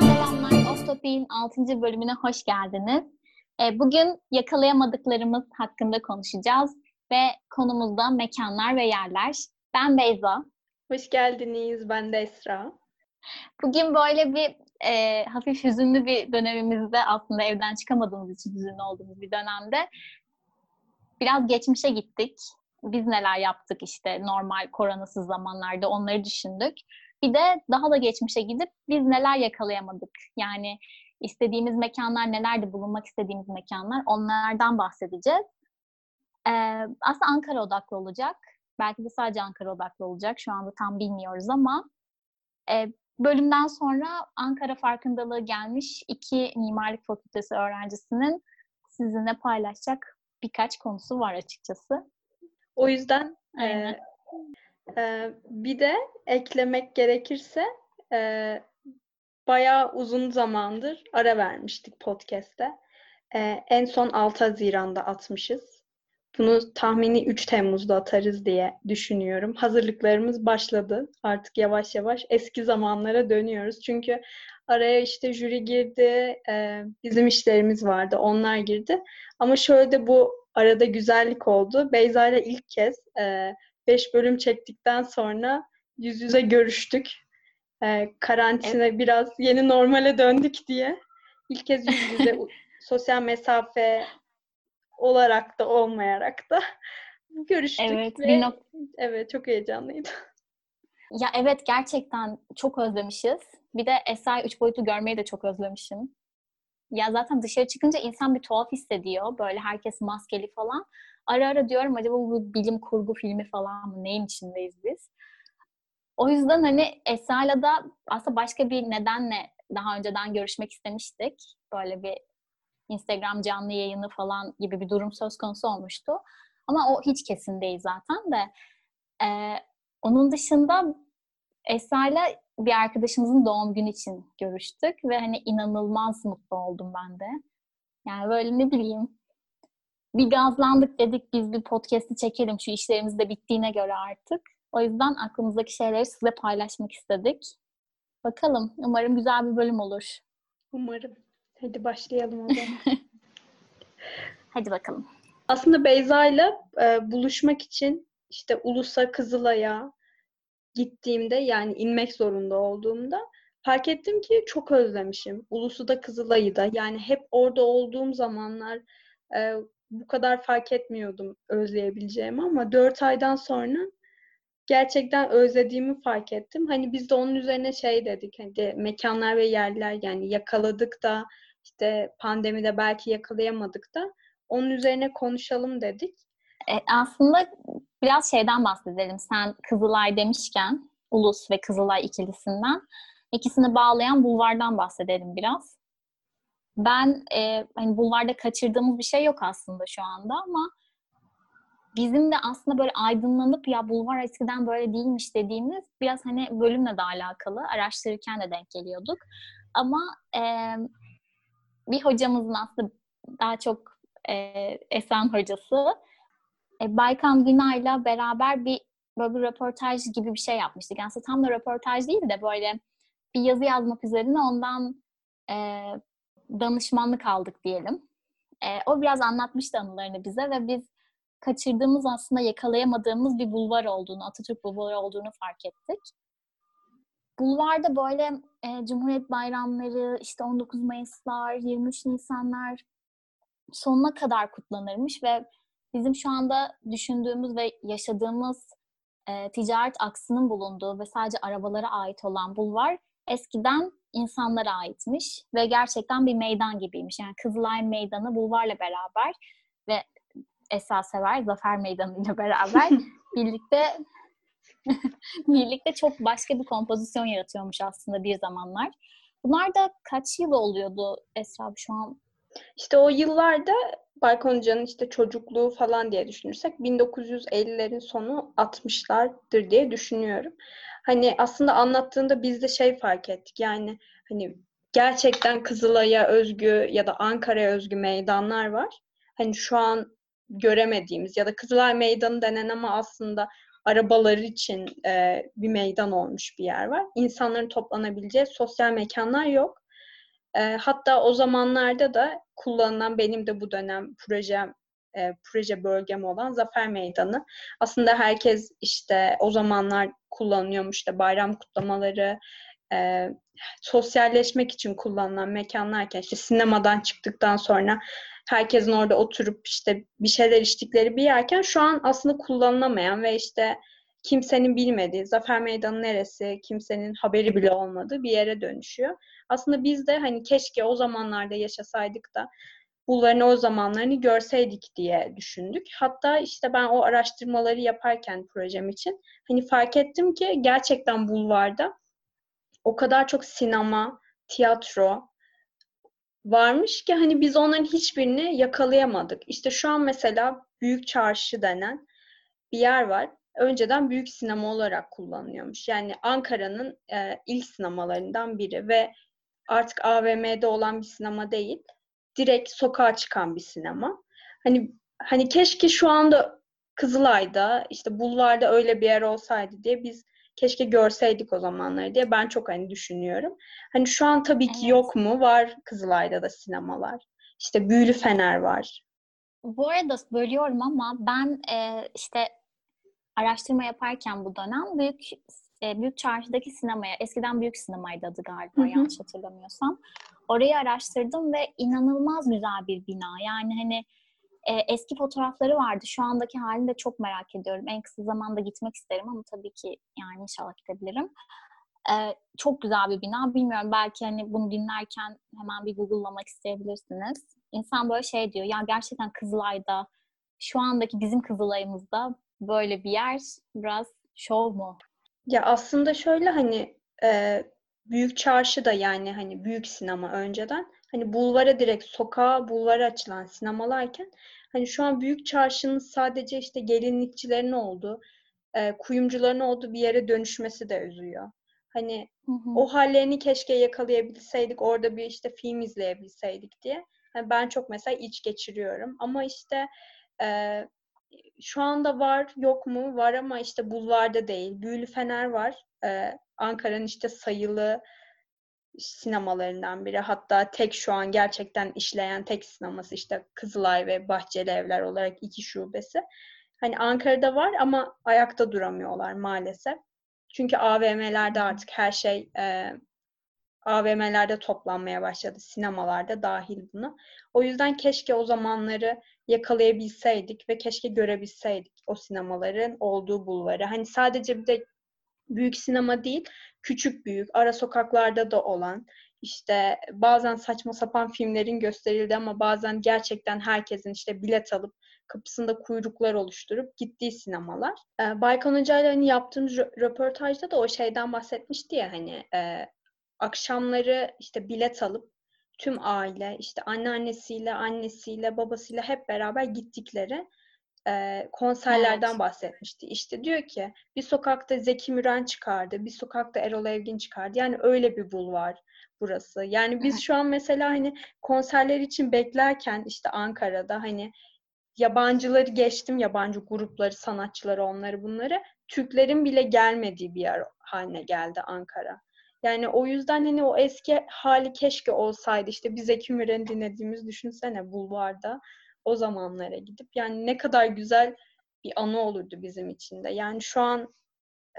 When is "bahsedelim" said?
188.64-189.18, 194.78-195.36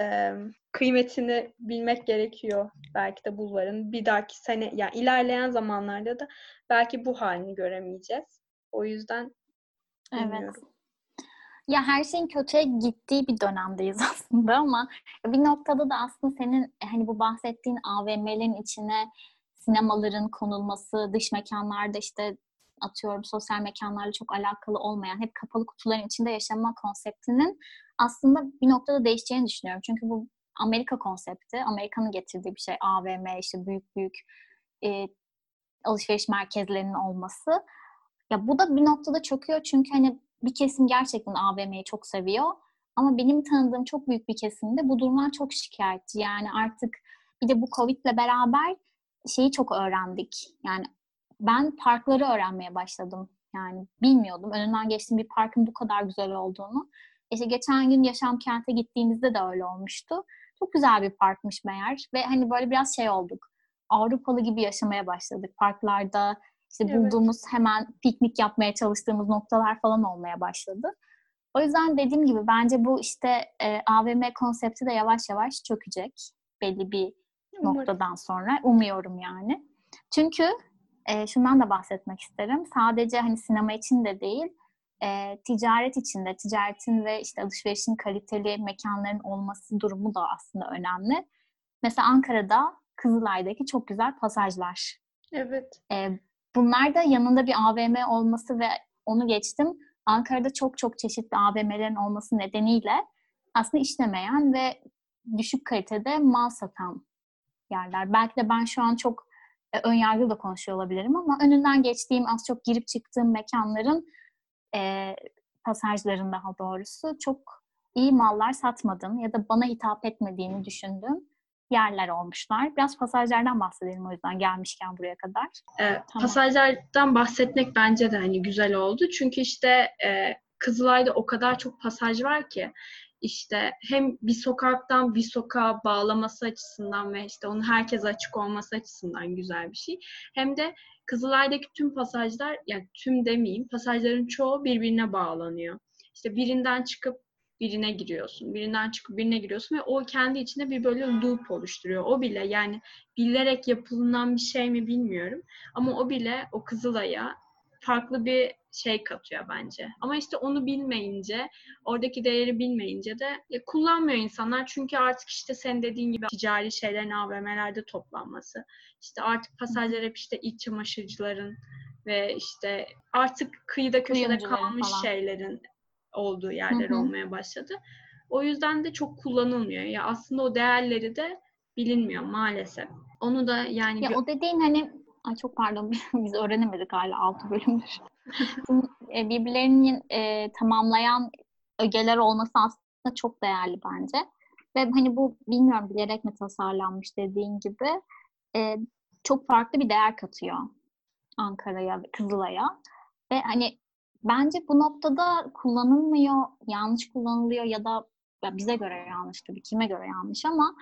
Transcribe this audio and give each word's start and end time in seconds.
e, 0.02 0.34
kıymetini 0.72 1.54
bilmek 1.60 2.08
gerekiyor 2.08 2.70
belki 2.96 3.26
de 3.26 3.38
bulvarın. 3.38 3.92
Bir 3.92 4.06
dahaki 4.06 4.40
sene 4.40 4.72
yani 4.76 4.92
ilerleyen 4.96 5.50
zamanlarda 5.50 6.20
da 6.20 6.28
belki 6.70 7.06
bu 7.06 7.22
halini 7.22 7.56
göremeyeceğiz. 7.56 8.42
O 8.72 8.86
yüzden 8.86 9.36
Evet. 10.14 10.56
Ya 11.70 11.84
her 11.84 12.04
şeyin 12.04 12.28
kötüye 12.28 12.64
gittiği 12.64 13.28
bir 13.28 13.40
dönemdeyiz 13.40 14.02
aslında 14.12 14.56
ama 14.56 14.88
bir 15.26 15.44
noktada 15.44 15.90
da 15.90 15.96
aslında 15.96 16.36
senin 16.38 16.74
hani 16.92 17.08
bu 17.08 17.20
bahsettiğin 17.20 17.78
AVM'lerin 17.84 18.54
içine 18.54 19.10
sinemaların 19.56 20.30
konulması, 20.30 21.10
dış 21.14 21.32
mekanlarda 21.32 21.98
işte 21.98 22.38
atıyorum 22.82 23.24
sosyal 23.24 23.62
mekanlarla 23.62 24.12
çok 24.12 24.34
alakalı 24.34 24.78
olmayan, 24.80 25.22
hep 25.22 25.36
kapalı 25.36 25.66
kutuların 25.66 26.06
içinde 26.06 26.32
yaşama 26.32 26.74
konseptinin 26.82 27.60
aslında 27.98 28.44
bir 28.62 28.70
noktada 28.70 29.06
değişeceğini 29.06 29.48
düşünüyorum. 29.48 29.82
Çünkü 29.86 30.10
bu 30.10 30.28
Amerika 30.60 31.00
konsepti, 31.00 31.64
Amerika'nın 31.64 32.12
getirdiği 32.12 32.56
bir 32.56 32.62
şey. 32.62 32.76
AVM, 32.82 33.40
işte 33.40 33.66
büyük 33.66 33.96
büyük 33.96 34.18
e, 34.86 35.08
alışveriş 35.86 36.30
merkezlerinin 36.30 36.94
olması. 36.94 37.52
Ya 38.32 38.48
bu 38.48 38.60
da 38.60 38.76
bir 38.76 38.86
noktada 38.86 39.22
çöküyor 39.22 39.64
çünkü 39.64 39.92
hani 39.92 40.20
bir 40.44 40.54
kesim 40.54 40.88
gerçekten 40.88 41.34
AVM'yi 41.34 41.84
çok 41.84 42.08
seviyor. 42.08 42.52
Ama 42.96 43.18
benim 43.18 43.44
tanıdığım 43.44 43.84
çok 43.84 44.08
büyük 44.08 44.28
bir 44.28 44.36
kesimde 44.36 44.90
bu 44.90 45.00
durumdan 45.00 45.30
çok 45.30 45.54
şikayetçi. 45.54 46.20
Yani 46.20 46.52
artık 46.52 46.98
bir 47.42 47.48
de 47.48 47.62
bu 47.62 47.66
Covid'le 47.76 48.18
beraber 48.18 48.76
şeyi 49.28 49.52
çok 49.52 49.72
öğrendik. 49.72 50.48
Yani 50.66 50.86
ben 51.40 51.76
parkları 51.76 52.26
öğrenmeye 52.26 52.76
başladım. 52.76 53.30
Yani 53.56 53.88
bilmiyordum. 54.02 54.52
Önünden 54.52 54.90
geçtiğim 54.90 55.18
bir 55.18 55.28
parkın 55.28 55.68
bu 55.68 55.74
kadar 55.74 56.04
güzel 56.04 56.32
olduğunu. 56.32 56.90
İşte 57.32 57.46
geçen 57.46 57.90
gün 57.90 58.04
Yaşam 58.04 58.40
Kent'e 58.40 58.72
gittiğimizde 58.72 59.34
de 59.34 59.40
öyle 59.40 59.66
olmuştu. 59.66 60.24
Çok 60.60 60.74
güzel 60.74 61.02
bir 61.02 61.10
parkmış 61.10 61.64
meğer 61.64 62.06
ve 62.14 62.24
hani 62.24 62.50
böyle 62.50 62.72
biraz 62.72 62.96
şey 62.96 63.10
olduk. 63.10 63.48
Avrupalı 63.90 64.42
gibi 64.42 64.62
yaşamaya 64.62 65.08
başladık. 65.08 65.58
Parklarda 65.58 66.38
işte 66.72 66.86
evet. 66.90 66.96
bulduğumuz 66.96 67.42
hemen 67.52 67.88
piknik 68.04 68.40
yapmaya 68.40 68.74
çalıştığımız 68.74 69.28
noktalar 69.28 69.80
falan 69.82 70.04
olmaya 70.04 70.40
başladı. 70.40 70.88
O 71.54 71.62
yüzden 71.62 71.98
dediğim 71.98 72.26
gibi 72.26 72.48
bence 72.48 72.86
bu 72.86 73.00
işte 73.00 73.30
e, 73.64 73.82
AVM 73.86 74.22
konsepti 74.40 74.86
de 74.86 74.94
yavaş 74.94 75.30
yavaş 75.30 75.64
çökecek 75.64 76.14
belli 76.62 76.92
bir 76.92 77.14
Umarım. 77.60 77.78
noktadan 77.78 78.16
sonra. 78.16 78.60
Umuyorum 78.64 79.20
yani. 79.20 79.68
Çünkü 80.16 80.44
e, 81.06 81.28
şundan 81.28 81.60
da 81.60 81.70
bahsetmek 81.70 82.20
isterim. 82.20 82.64
Sadece 82.74 83.20
hani 83.20 83.38
sinema 83.38 83.74
için 83.74 84.06
de 84.06 84.22
değil, 84.22 84.54
e, 85.04 85.40
ticaret 85.48 85.98
için 85.98 86.26
de, 86.26 86.36
ticaretin 86.36 87.06
ve 87.06 87.22
işte 87.22 87.44
alışverişin 87.44 87.96
kaliteli 87.96 88.58
mekanların 88.58 89.20
olması 89.20 89.80
durumu 89.80 90.16
da 90.16 90.22
aslında 90.36 90.70
önemli. 90.72 91.28
Mesela 91.84 92.08
Ankara'da 92.08 92.74
Kızılay'daki 92.96 93.66
çok 93.66 93.88
güzel 93.88 94.18
pasajlar. 94.20 95.00
Evet. 95.34 95.82
E, 95.92 96.20
bunlar 96.56 96.96
da 96.96 97.02
yanında 97.02 97.46
bir 97.46 97.56
AVM 97.70 97.96
olması 98.10 98.60
ve 98.60 98.68
onu 99.06 99.28
geçtim. 99.28 99.68
Ankara'da 100.06 100.54
çok 100.54 100.78
çok 100.78 101.00
çeşitli 101.00 101.38
AVM'lerin 101.38 101.96
olması 101.96 102.38
nedeniyle 102.38 103.06
aslında 103.54 103.82
işlemeyen 103.82 104.54
ve 104.54 104.82
düşük 105.38 105.66
kalitede 105.66 106.18
mal 106.18 106.50
satan 106.50 107.06
yerler. 107.72 108.14
Belki 108.14 108.36
de 108.36 108.50
ben 108.50 108.66
şu 108.66 108.82
an 108.82 108.96
çok 108.96 109.28
e, 109.74 109.80
ön 109.84 109.94
yargılı 109.94 110.30
da 110.30 110.38
konuşuyor 110.38 110.78
olabilirim 110.78 111.16
ama 111.16 111.38
önünden 111.42 111.84
geçtiğim, 111.84 112.28
az 112.28 112.46
çok 112.48 112.64
girip 112.64 112.88
çıktığım 112.88 113.32
mekanların 113.32 114.08
e, 114.76 115.16
pasajların 115.66 116.32
daha 116.32 116.58
doğrusu 116.60 117.18
çok 117.20 117.64
iyi 117.96 118.12
mallar 118.12 118.52
satmadım 118.52 119.20
ya 119.20 119.34
da 119.34 119.50
bana 119.50 119.66
hitap 119.66 120.06
etmediğini 120.06 120.66
düşündüm 120.66 121.29
yerler 121.72 122.10
olmuşlar. 122.10 122.76
Biraz 122.76 122.98
pasajlardan 122.98 123.60
bahsedelim 123.60 124.08
o 124.08 124.12
yüzden 124.12 124.40
gelmişken 124.40 124.98
buraya 124.98 125.16
kadar. 125.16 125.46
Ee, 125.80 125.84
tamam. 125.84 126.22
Pasajlardan 126.22 127.16
bahsetmek 127.16 127.76
bence 127.76 128.12
de 128.12 128.18
hani 128.18 128.42
güzel 128.42 128.74
oldu. 128.74 129.10
Çünkü 129.10 129.42
işte 129.42 129.68
e, 130.06 130.34
Kızılay'da 130.60 131.12
o 131.14 131.26
kadar 131.26 131.58
çok 131.58 131.82
pasaj 131.82 132.24
var 132.24 132.50
ki 132.50 132.72
işte 133.22 133.72
hem 133.90 134.18
bir 134.22 134.34
sokaktan 134.34 135.16
bir 135.16 135.22
sokağa 135.22 135.80
bağlaması 135.86 136.46
açısından 136.46 137.14
ve 137.14 137.26
işte 137.26 137.48
onun 137.48 137.62
herkese 137.62 138.08
açık 138.08 138.38
olması 138.38 138.76
açısından 138.76 139.36
güzel 139.36 139.72
bir 139.72 139.78
şey. 139.78 140.00
Hem 140.36 140.58
de 140.58 140.76
Kızılay'daki 141.06 141.68
tüm 141.78 141.94
pasajlar 141.94 142.58
yani 142.68 142.90
tüm 143.04 143.26
demeyeyim 143.26 143.68
pasajların 143.68 144.28
çoğu 144.28 144.64
birbirine 144.64 145.14
bağlanıyor. 145.14 145.80
İşte 146.16 146.36
birinden 146.36 146.84
çıkıp 146.84 147.29
birine 147.60 147.92
giriyorsun. 147.92 148.54
Birinden 148.54 148.92
çıkıp 148.92 149.18
birine 149.18 149.38
giriyorsun 149.38 149.78
ve 149.78 149.82
o 149.82 150.06
kendi 150.06 150.40
içinde 150.40 150.70
bir 150.70 150.84
böyle 150.84 151.02
loop 151.08 151.52
oluşturuyor. 151.52 152.04
O 152.06 152.22
bile 152.22 152.48
yani 152.48 152.82
bilerek 153.18 153.68
yapılan 153.68 154.36
bir 154.36 154.42
şey 154.42 154.70
mi 154.70 154.88
bilmiyorum. 154.88 155.42
Ama 155.74 156.00
o 156.00 156.10
bile 156.10 156.48
o 156.52 156.64
Kızılay'a 156.64 157.36
farklı 157.80 158.26
bir 158.26 158.52
şey 158.72 159.04
katıyor 159.04 159.46
bence. 159.50 159.90
Ama 160.02 160.18
işte 160.18 160.38
onu 160.38 160.66
bilmeyince, 160.66 161.50
oradaki 161.86 162.24
değeri 162.24 162.60
bilmeyince 162.60 163.20
de 163.20 163.44
ya 163.50 163.66
kullanmıyor 163.66 164.18
insanlar. 164.18 164.66
Çünkü 164.66 164.98
artık 164.98 165.30
işte 165.30 165.54
sen 165.54 165.84
dediğin 165.84 166.12
gibi 166.12 166.26
ticari 166.28 166.72
şeylerin 166.72 167.12
AVM'lerde 167.12 167.86
toplanması. 167.86 168.66
İşte 169.02 169.22
artık 169.22 169.60
pasajlar 169.60 170.04
hep 170.04 170.18
işte 170.18 170.40
iç 170.42 170.60
çamaşırcıların 170.60 171.58
ve 172.06 172.36
işte 172.36 172.88
artık 173.14 173.64
kıyıda 173.68 174.04
köşede 174.04 174.38
kalmış 174.38 174.90
falan. 174.90 175.02
şeylerin 175.02 175.62
olduğu 176.14 176.52
yerler 176.52 176.90
hı 176.90 176.94
hı. 176.94 177.00
olmaya 177.00 177.32
başladı. 177.32 177.74
O 178.30 178.44
yüzden 178.44 178.84
de 178.84 178.94
çok 178.94 179.18
kullanılmıyor. 179.18 179.84
Ya 179.84 180.04
aslında 180.04 180.44
o 180.44 180.56
değerleri 180.56 181.16
de 181.16 181.40
bilinmiyor 181.78 182.24
maalesef. 182.24 182.90
Onu 183.20 183.48
da 183.48 183.58
yani 183.58 184.04
ya 184.04 184.12
o 184.16 184.28
dediğin 184.28 184.60
hani 184.60 184.92
ay 185.24 185.36
çok 185.36 185.56
pardon 185.56 185.92
biz 186.14 186.34
öğrenemedik 186.34 186.94
hala 186.94 187.20
6 187.20 187.50
bölümdür. 187.50 188.02
E, 189.16 189.30
birbirlerinin 189.30 190.04
e, 190.10 190.52
tamamlayan 190.60 191.32
ögeler 191.80 192.18
olması 192.18 192.52
aslında 192.56 193.16
çok 193.16 193.44
değerli 193.44 193.80
bence. 193.86 194.18
Ve 194.76 194.92
hani 194.92 195.16
bu 195.16 195.38
bilmiyorum 195.48 195.90
bilerek 195.90 196.24
mi 196.24 196.36
tasarlanmış 196.36 197.18
dediğin 197.18 197.60
gibi 197.60 198.02
e, 198.56 198.78
çok 199.24 199.48
farklı 199.48 199.80
bir 199.80 199.90
değer 199.90 200.16
katıyor 200.16 200.58
Ankara'ya 201.38 202.04
ve 202.04 202.12
Kızılay'a. 202.12 202.80
Ve 203.32 203.42
hani 203.42 203.78
bence 204.24 204.60
bu 204.68 204.80
noktada 204.80 205.52
kullanılmıyor, 205.54 206.44
yanlış 206.68 207.12
kullanılıyor 207.12 207.64
ya 207.64 207.86
da 207.86 208.08
ya 208.44 208.58
bize 208.58 208.76
göre 208.76 209.06
yanlış 209.10 209.42
tabii, 209.42 209.62
kime 209.62 209.86
göre 209.86 210.08
yanlış 210.08 210.46
ama 210.46 210.76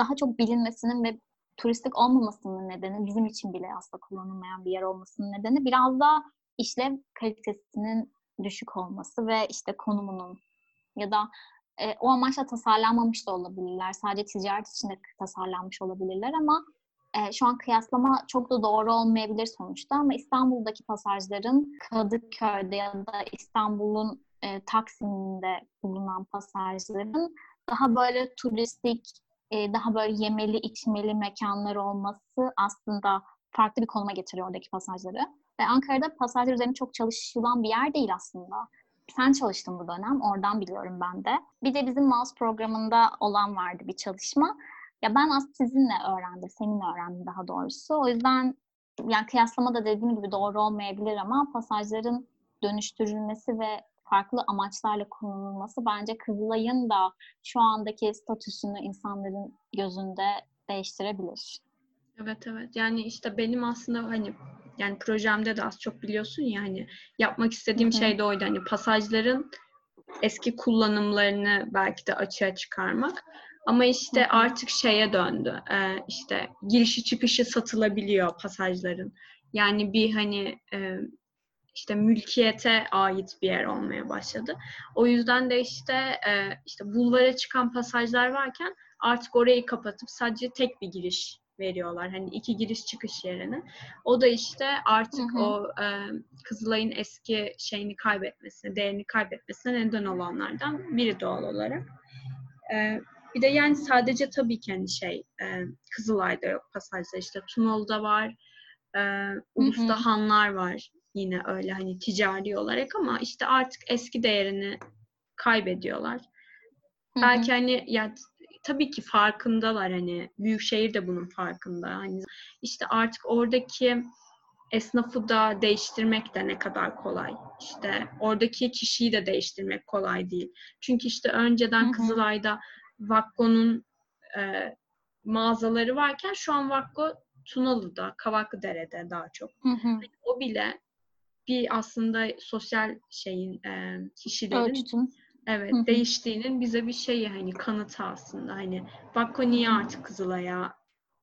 daha 0.00 0.16
çok 0.16 0.38
bilinmesinin 0.38 1.04
ve 1.04 1.20
turistik 1.56 1.98
olmamasının 1.98 2.68
nedeni, 2.68 3.06
bizim 3.06 3.26
için 3.26 3.52
bile 3.52 3.66
aslında 3.78 4.00
kullanılmayan 4.00 4.64
bir 4.64 4.70
yer 4.70 4.82
olmasının 4.82 5.32
nedeni 5.32 5.64
biraz 5.64 6.00
da 6.00 6.24
işlev 6.58 6.96
kalitesinin 7.14 8.12
düşük 8.42 8.76
olması 8.76 9.26
ve 9.26 9.46
işte 9.46 9.76
konumunun 9.76 10.38
ya 10.96 11.10
da 11.10 11.28
e, 11.78 11.94
o 12.00 12.08
amaçla 12.08 12.46
tasarlanmamış 12.46 13.26
da 13.26 13.34
olabilirler. 13.34 13.92
Sadece 13.92 14.24
ticaret 14.24 14.68
için 14.68 14.90
de 14.90 14.98
tasarlanmış 15.18 15.82
olabilirler 15.82 16.32
ama 16.32 16.64
e, 17.14 17.32
şu 17.32 17.46
an 17.46 17.58
kıyaslama 17.58 18.24
çok 18.28 18.50
da 18.50 18.62
doğru 18.62 18.94
olmayabilir 18.94 19.46
sonuçta 19.46 19.96
ama 19.96 20.14
İstanbul'daki 20.14 20.84
pasajların 20.84 21.78
Kadıköy'de 21.90 22.76
ya 22.76 22.94
da 22.94 23.24
İstanbul'un 23.32 24.24
e, 24.42 24.60
Taksim'de 24.60 25.68
bulunan 25.82 26.24
pasajların 26.24 27.34
daha 27.70 27.96
böyle 27.96 28.34
turistik, 28.34 29.08
e, 29.50 29.72
daha 29.72 29.94
böyle 29.94 30.24
yemeli, 30.24 30.56
içmeli 30.56 31.14
mekanlar 31.14 31.76
olması 31.76 32.52
aslında 32.56 33.22
farklı 33.50 33.82
bir 33.82 33.86
konuma 33.86 34.12
getiriyor 34.12 34.46
oradaki 34.46 34.70
pasajları. 34.70 35.20
Ve 35.60 35.64
Ankara'da 35.66 36.16
pasajlar 36.16 36.52
üzerine 36.52 36.74
çok 36.74 36.94
çalışılan 36.94 37.62
bir 37.62 37.68
yer 37.68 37.94
değil 37.94 38.14
aslında. 38.14 38.68
Sen 39.16 39.32
çalıştın 39.32 39.78
bu 39.78 39.88
dönem, 39.88 40.20
oradan 40.20 40.60
biliyorum 40.60 41.00
ben 41.00 41.24
de. 41.24 41.30
Bir 41.62 41.74
de 41.74 41.86
bizim 41.86 42.04
Mouse 42.04 42.34
programında 42.34 43.10
olan 43.20 43.56
vardı 43.56 43.82
bir 43.86 43.96
çalışma. 43.96 44.56
Ya 45.02 45.14
ben 45.14 45.30
aslında 45.30 45.54
sizinle 45.54 45.94
öğrendim, 46.08 46.48
seninle 46.58 46.84
öğrendim 46.94 47.26
daha 47.26 47.48
doğrusu. 47.48 47.94
O 48.00 48.08
yüzden 48.08 48.54
yani 49.08 49.26
kıyaslama 49.26 49.74
da 49.74 49.84
dediğim 49.84 50.16
gibi 50.16 50.32
doğru 50.32 50.62
olmayabilir 50.62 51.16
ama 51.16 51.48
pasajların 51.52 52.28
dönüştürülmesi 52.62 53.58
ve 53.58 53.80
farklı 54.04 54.44
amaçlarla 54.46 55.08
kullanılması 55.08 55.86
bence 55.86 56.18
Kızılay'ın 56.18 56.90
da 56.90 57.12
şu 57.42 57.60
andaki 57.60 58.14
statüsünü 58.14 58.78
insanların 58.78 59.54
gözünde 59.76 60.26
değiştirebilir. 60.70 61.58
Evet 62.22 62.46
evet. 62.46 62.76
Yani 62.76 63.02
işte 63.02 63.36
benim 63.36 63.64
aslında 63.64 63.98
hani 63.98 64.34
yani 64.78 64.98
projemde 64.98 65.56
de 65.56 65.64
az 65.64 65.80
çok 65.80 66.02
biliyorsun 66.02 66.42
ya 66.42 66.62
hani 66.62 66.86
yapmak 67.18 67.52
istediğim 67.52 67.90
Hı-hı. 67.92 67.98
şey 67.98 68.18
de 68.18 68.24
oydu. 68.24 68.44
Hani 68.44 68.64
pasajların 68.64 69.50
eski 70.22 70.56
kullanımlarını 70.56 71.68
belki 71.74 72.06
de 72.06 72.14
açığa 72.14 72.54
çıkarmak. 72.54 73.24
Ama 73.66 73.84
işte 73.84 74.20
Hı-hı. 74.20 74.28
artık 74.30 74.68
şeye 74.68 75.12
döndü. 75.12 75.62
Ee, 75.72 75.96
işte 76.08 76.48
girişi 76.68 77.04
çıkışı 77.04 77.44
satılabiliyor 77.44 78.38
pasajların. 78.38 79.12
Yani 79.52 79.92
bir 79.92 80.12
hani 80.12 80.58
e, 80.74 80.98
işte 81.74 81.94
mülkiyete 81.94 82.86
ait 82.90 83.30
bir 83.42 83.46
yer 83.46 83.64
olmaya 83.64 84.08
başladı. 84.08 84.56
O 84.94 85.06
yüzden 85.06 85.50
de 85.50 85.60
işte 85.60 85.94
e, 86.28 86.60
işte 86.66 86.84
bulvara 86.84 87.36
çıkan 87.36 87.72
pasajlar 87.72 88.28
varken 88.28 88.74
artık 89.00 89.36
orayı 89.36 89.66
kapatıp 89.66 90.10
sadece 90.10 90.50
tek 90.50 90.80
bir 90.80 90.88
giriş 90.88 91.38
veriyorlar. 91.58 92.10
Hani 92.10 92.28
iki 92.30 92.56
giriş 92.56 92.86
çıkış 92.86 93.24
yerine. 93.24 93.62
O 94.04 94.20
da 94.20 94.26
işte 94.26 94.66
artık 94.84 95.32
hı 95.32 95.38
hı. 95.38 95.42
o 95.42 95.68
e, 95.82 95.86
Kızılay'ın 96.44 96.92
eski 96.96 97.54
şeyini 97.58 97.96
kaybetmesine, 97.96 98.76
değerini 98.76 99.04
kaybetmesine 99.04 99.86
neden 99.86 100.04
olanlardan 100.04 100.96
biri 100.96 101.20
doğal 101.20 101.42
olarak. 101.42 101.82
E, 102.74 103.00
bir 103.34 103.42
de 103.42 103.46
yani 103.46 103.76
sadece 103.76 104.30
tabii 104.30 104.60
ki 104.60 104.72
hani 104.72 104.88
şey 104.90 105.24
e, 105.42 105.64
Kızılay'da 105.96 106.46
yok 106.46 106.70
pasajda 106.72 107.18
işte 107.18 107.40
Tunalı'da 107.54 108.02
var, 108.02 108.34
e, 108.96 109.30
Ulus'ta 109.54 110.06
Hanlar 110.06 110.48
var 110.48 110.90
yine 111.14 111.42
öyle 111.46 111.72
hani 111.72 111.98
ticari 111.98 112.58
olarak 112.58 112.96
ama 112.96 113.18
işte 113.18 113.46
artık 113.46 113.82
eski 113.88 114.22
değerini 114.22 114.78
kaybediyorlar. 115.36 116.16
Hı 116.16 117.20
hı. 117.20 117.22
Belki 117.22 117.52
hani 117.52 117.84
ya 117.86 118.14
tabii 118.62 118.90
ki 118.90 119.02
farkındalar 119.02 119.92
hani 119.92 120.30
büyük 120.38 120.60
şehir 120.60 120.94
de 120.94 121.06
bunun 121.06 121.28
farkında. 121.28 121.88
Hani 121.88 122.22
işte 122.62 122.86
artık 122.86 123.22
oradaki 123.26 124.04
esnafı 124.72 125.28
da 125.28 125.58
değiştirmek 125.62 126.34
de 126.34 126.46
ne 126.46 126.58
kadar 126.58 126.96
kolay. 126.96 127.32
İşte 127.60 128.08
oradaki 128.20 128.70
kişiyi 128.70 129.12
de 129.12 129.26
değiştirmek 129.26 129.86
kolay 129.86 130.30
değil. 130.30 130.52
Çünkü 130.80 131.06
işte 131.06 131.30
önceden. 131.30 131.92
Kızılay'da 131.92 132.60
Vakko'nun 133.00 133.84
e, 134.38 134.76
mağazaları 135.24 135.96
varken 135.96 136.32
şu 136.32 136.52
an 136.52 136.70
Vakko 136.70 137.14
Tunalı'da, 137.44 138.14
Kavaklıdere'de 138.18 139.10
daha 139.10 139.28
çok. 139.28 139.50
Hı 139.62 139.68
hı. 139.68 139.88
Hani 139.88 140.10
o 140.22 140.40
bile 140.40 140.80
bir 141.48 141.78
aslında 141.78 142.26
sosyal 142.38 142.98
şeyin 143.10 143.62
e, 143.64 144.00
kişilerin 144.16 144.70
Ölçütün. 144.70 145.14
Evet, 145.46 145.72
hı 145.72 145.76
hı. 145.76 145.86
değiştiğinin 145.86 146.60
bize 146.60 146.86
bir 146.86 146.92
şeyi 146.92 147.28
hani 147.28 147.52
kanıtı 147.52 148.02
aslında. 148.02 148.52
Hani 148.52 148.82
Vakko 149.14 149.50
niye 149.50 149.70
artık 149.70 150.04
Kızılay'a 150.04 150.74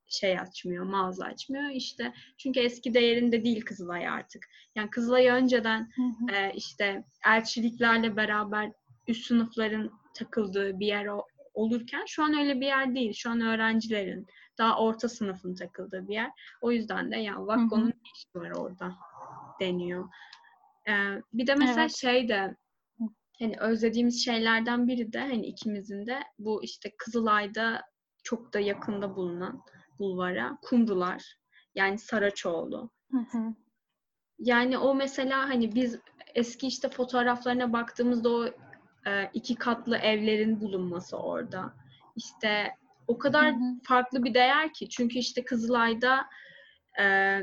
şey 0.08 0.40
açmıyor, 0.40 0.86
mağaza 0.86 1.26
açmıyor. 1.26 1.70
İşte 1.70 2.14
çünkü 2.38 2.60
eski 2.60 2.94
değerinde 2.94 3.44
değil 3.44 3.62
Kızılay 3.66 4.08
artık. 4.08 4.50
Yani 4.76 4.90
Kızılay 4.90 5.28
önceden 5.28 5.90
hı 5.96 6.02
hı. 6.02 6.36
E, 6.36 6.54
işte 6.56 7.04
elçiliklerle 7.26 8.16
beraber 8.16 8.72
üst 9.08 9.26
sınıfların 9.26 9.92
takıldığı 10.14 10.80
bir 10.80 10.88
yer 10.88 11.06
olurken 11.54 12.06
şu 12.08 12.24
an 12.24 12.34
öyle 12.34 12.62
bir 12.62 12.66
yer 12.66 12.96
değil. 12.96 13.14
Şu 13.14 13.30
an 13.30 13.42
öğrencilerin 13.42 14.28
daha 14.58 14.80
orta 14.80 15.10
sınıfın 15.10 15.56
takıldığı 15.56 16.08
bir 16.08 16.14
yer. 16.14 16.32
O 16.62 16.72
yüzden 16.72 17.12
de 17.12 17.18
ya 17.18 17.48
Vakko'nun 17.48 17.88
ne 17.88 18.12
işi 18.16 18.28
var 18.36 18.52
orada 18.52 18.96
deniyor. 19.60 20.10
Ee, 20.88 21.22
bir 21.34 21.48
de 21.48 21.56
mesela 21.56 21.82
evet. 21.82 21.96
şey 21.96 22.30
de 22.30 22.56
hani 23.40 23.58
özlediğimiz 23.60 24.26
şeylerden 24.26 24.88
biri 24.88 25.14
de 25.14 25.20
hani 25.20 25.46
ikimizin 25.46 26.06
de 26.06 26.20
bu 26.40 26.64
işte 26.64 26.92
Kızılay'da 26.98 27.82
çok 28.24 28.54
da 28.54 28.60
yakında 28.60 29.16
bulunan 29.16 29.62
bulvara 30.00 30.58
Kumrular 30.62 31.36
yani 31.76 31.98
Saraçoğlu. 31.98 32.90
Hı 33.12 33.18
hı. 33.18 33.56
Yani 34.40 34.78
o 34.78 34.96
mesela 34.96 35.40
hani 35.50 35.76
biz 35.76 36.00
eski 36.36 36.68
işte 36.68 36.90
fotoğraflarına 36.90 37.74
baktığımızda 37.74 38.30
o 38.30 38.46
e, 39.08 39.30
iki 39.34 39.56
katlı 39.56 39.98
evlerin 39.98 40.62
bulunması 40.62 41.18
orada. 41.18 41.74
İşte 42.16 42.76
o 43.08 43.18
kadar 43.18 43.52
hı 43.52 43.56
hı. 43.56 43.80
farklı 43.84 44.24
bir 44.24 44.34
değer 44.34 44.74
ki. 44.74 44.90
Çünkü 44.90 45.20
işte 45.20 45.44
Kızılay'da 45.44 46.26
e, 47.02 47.38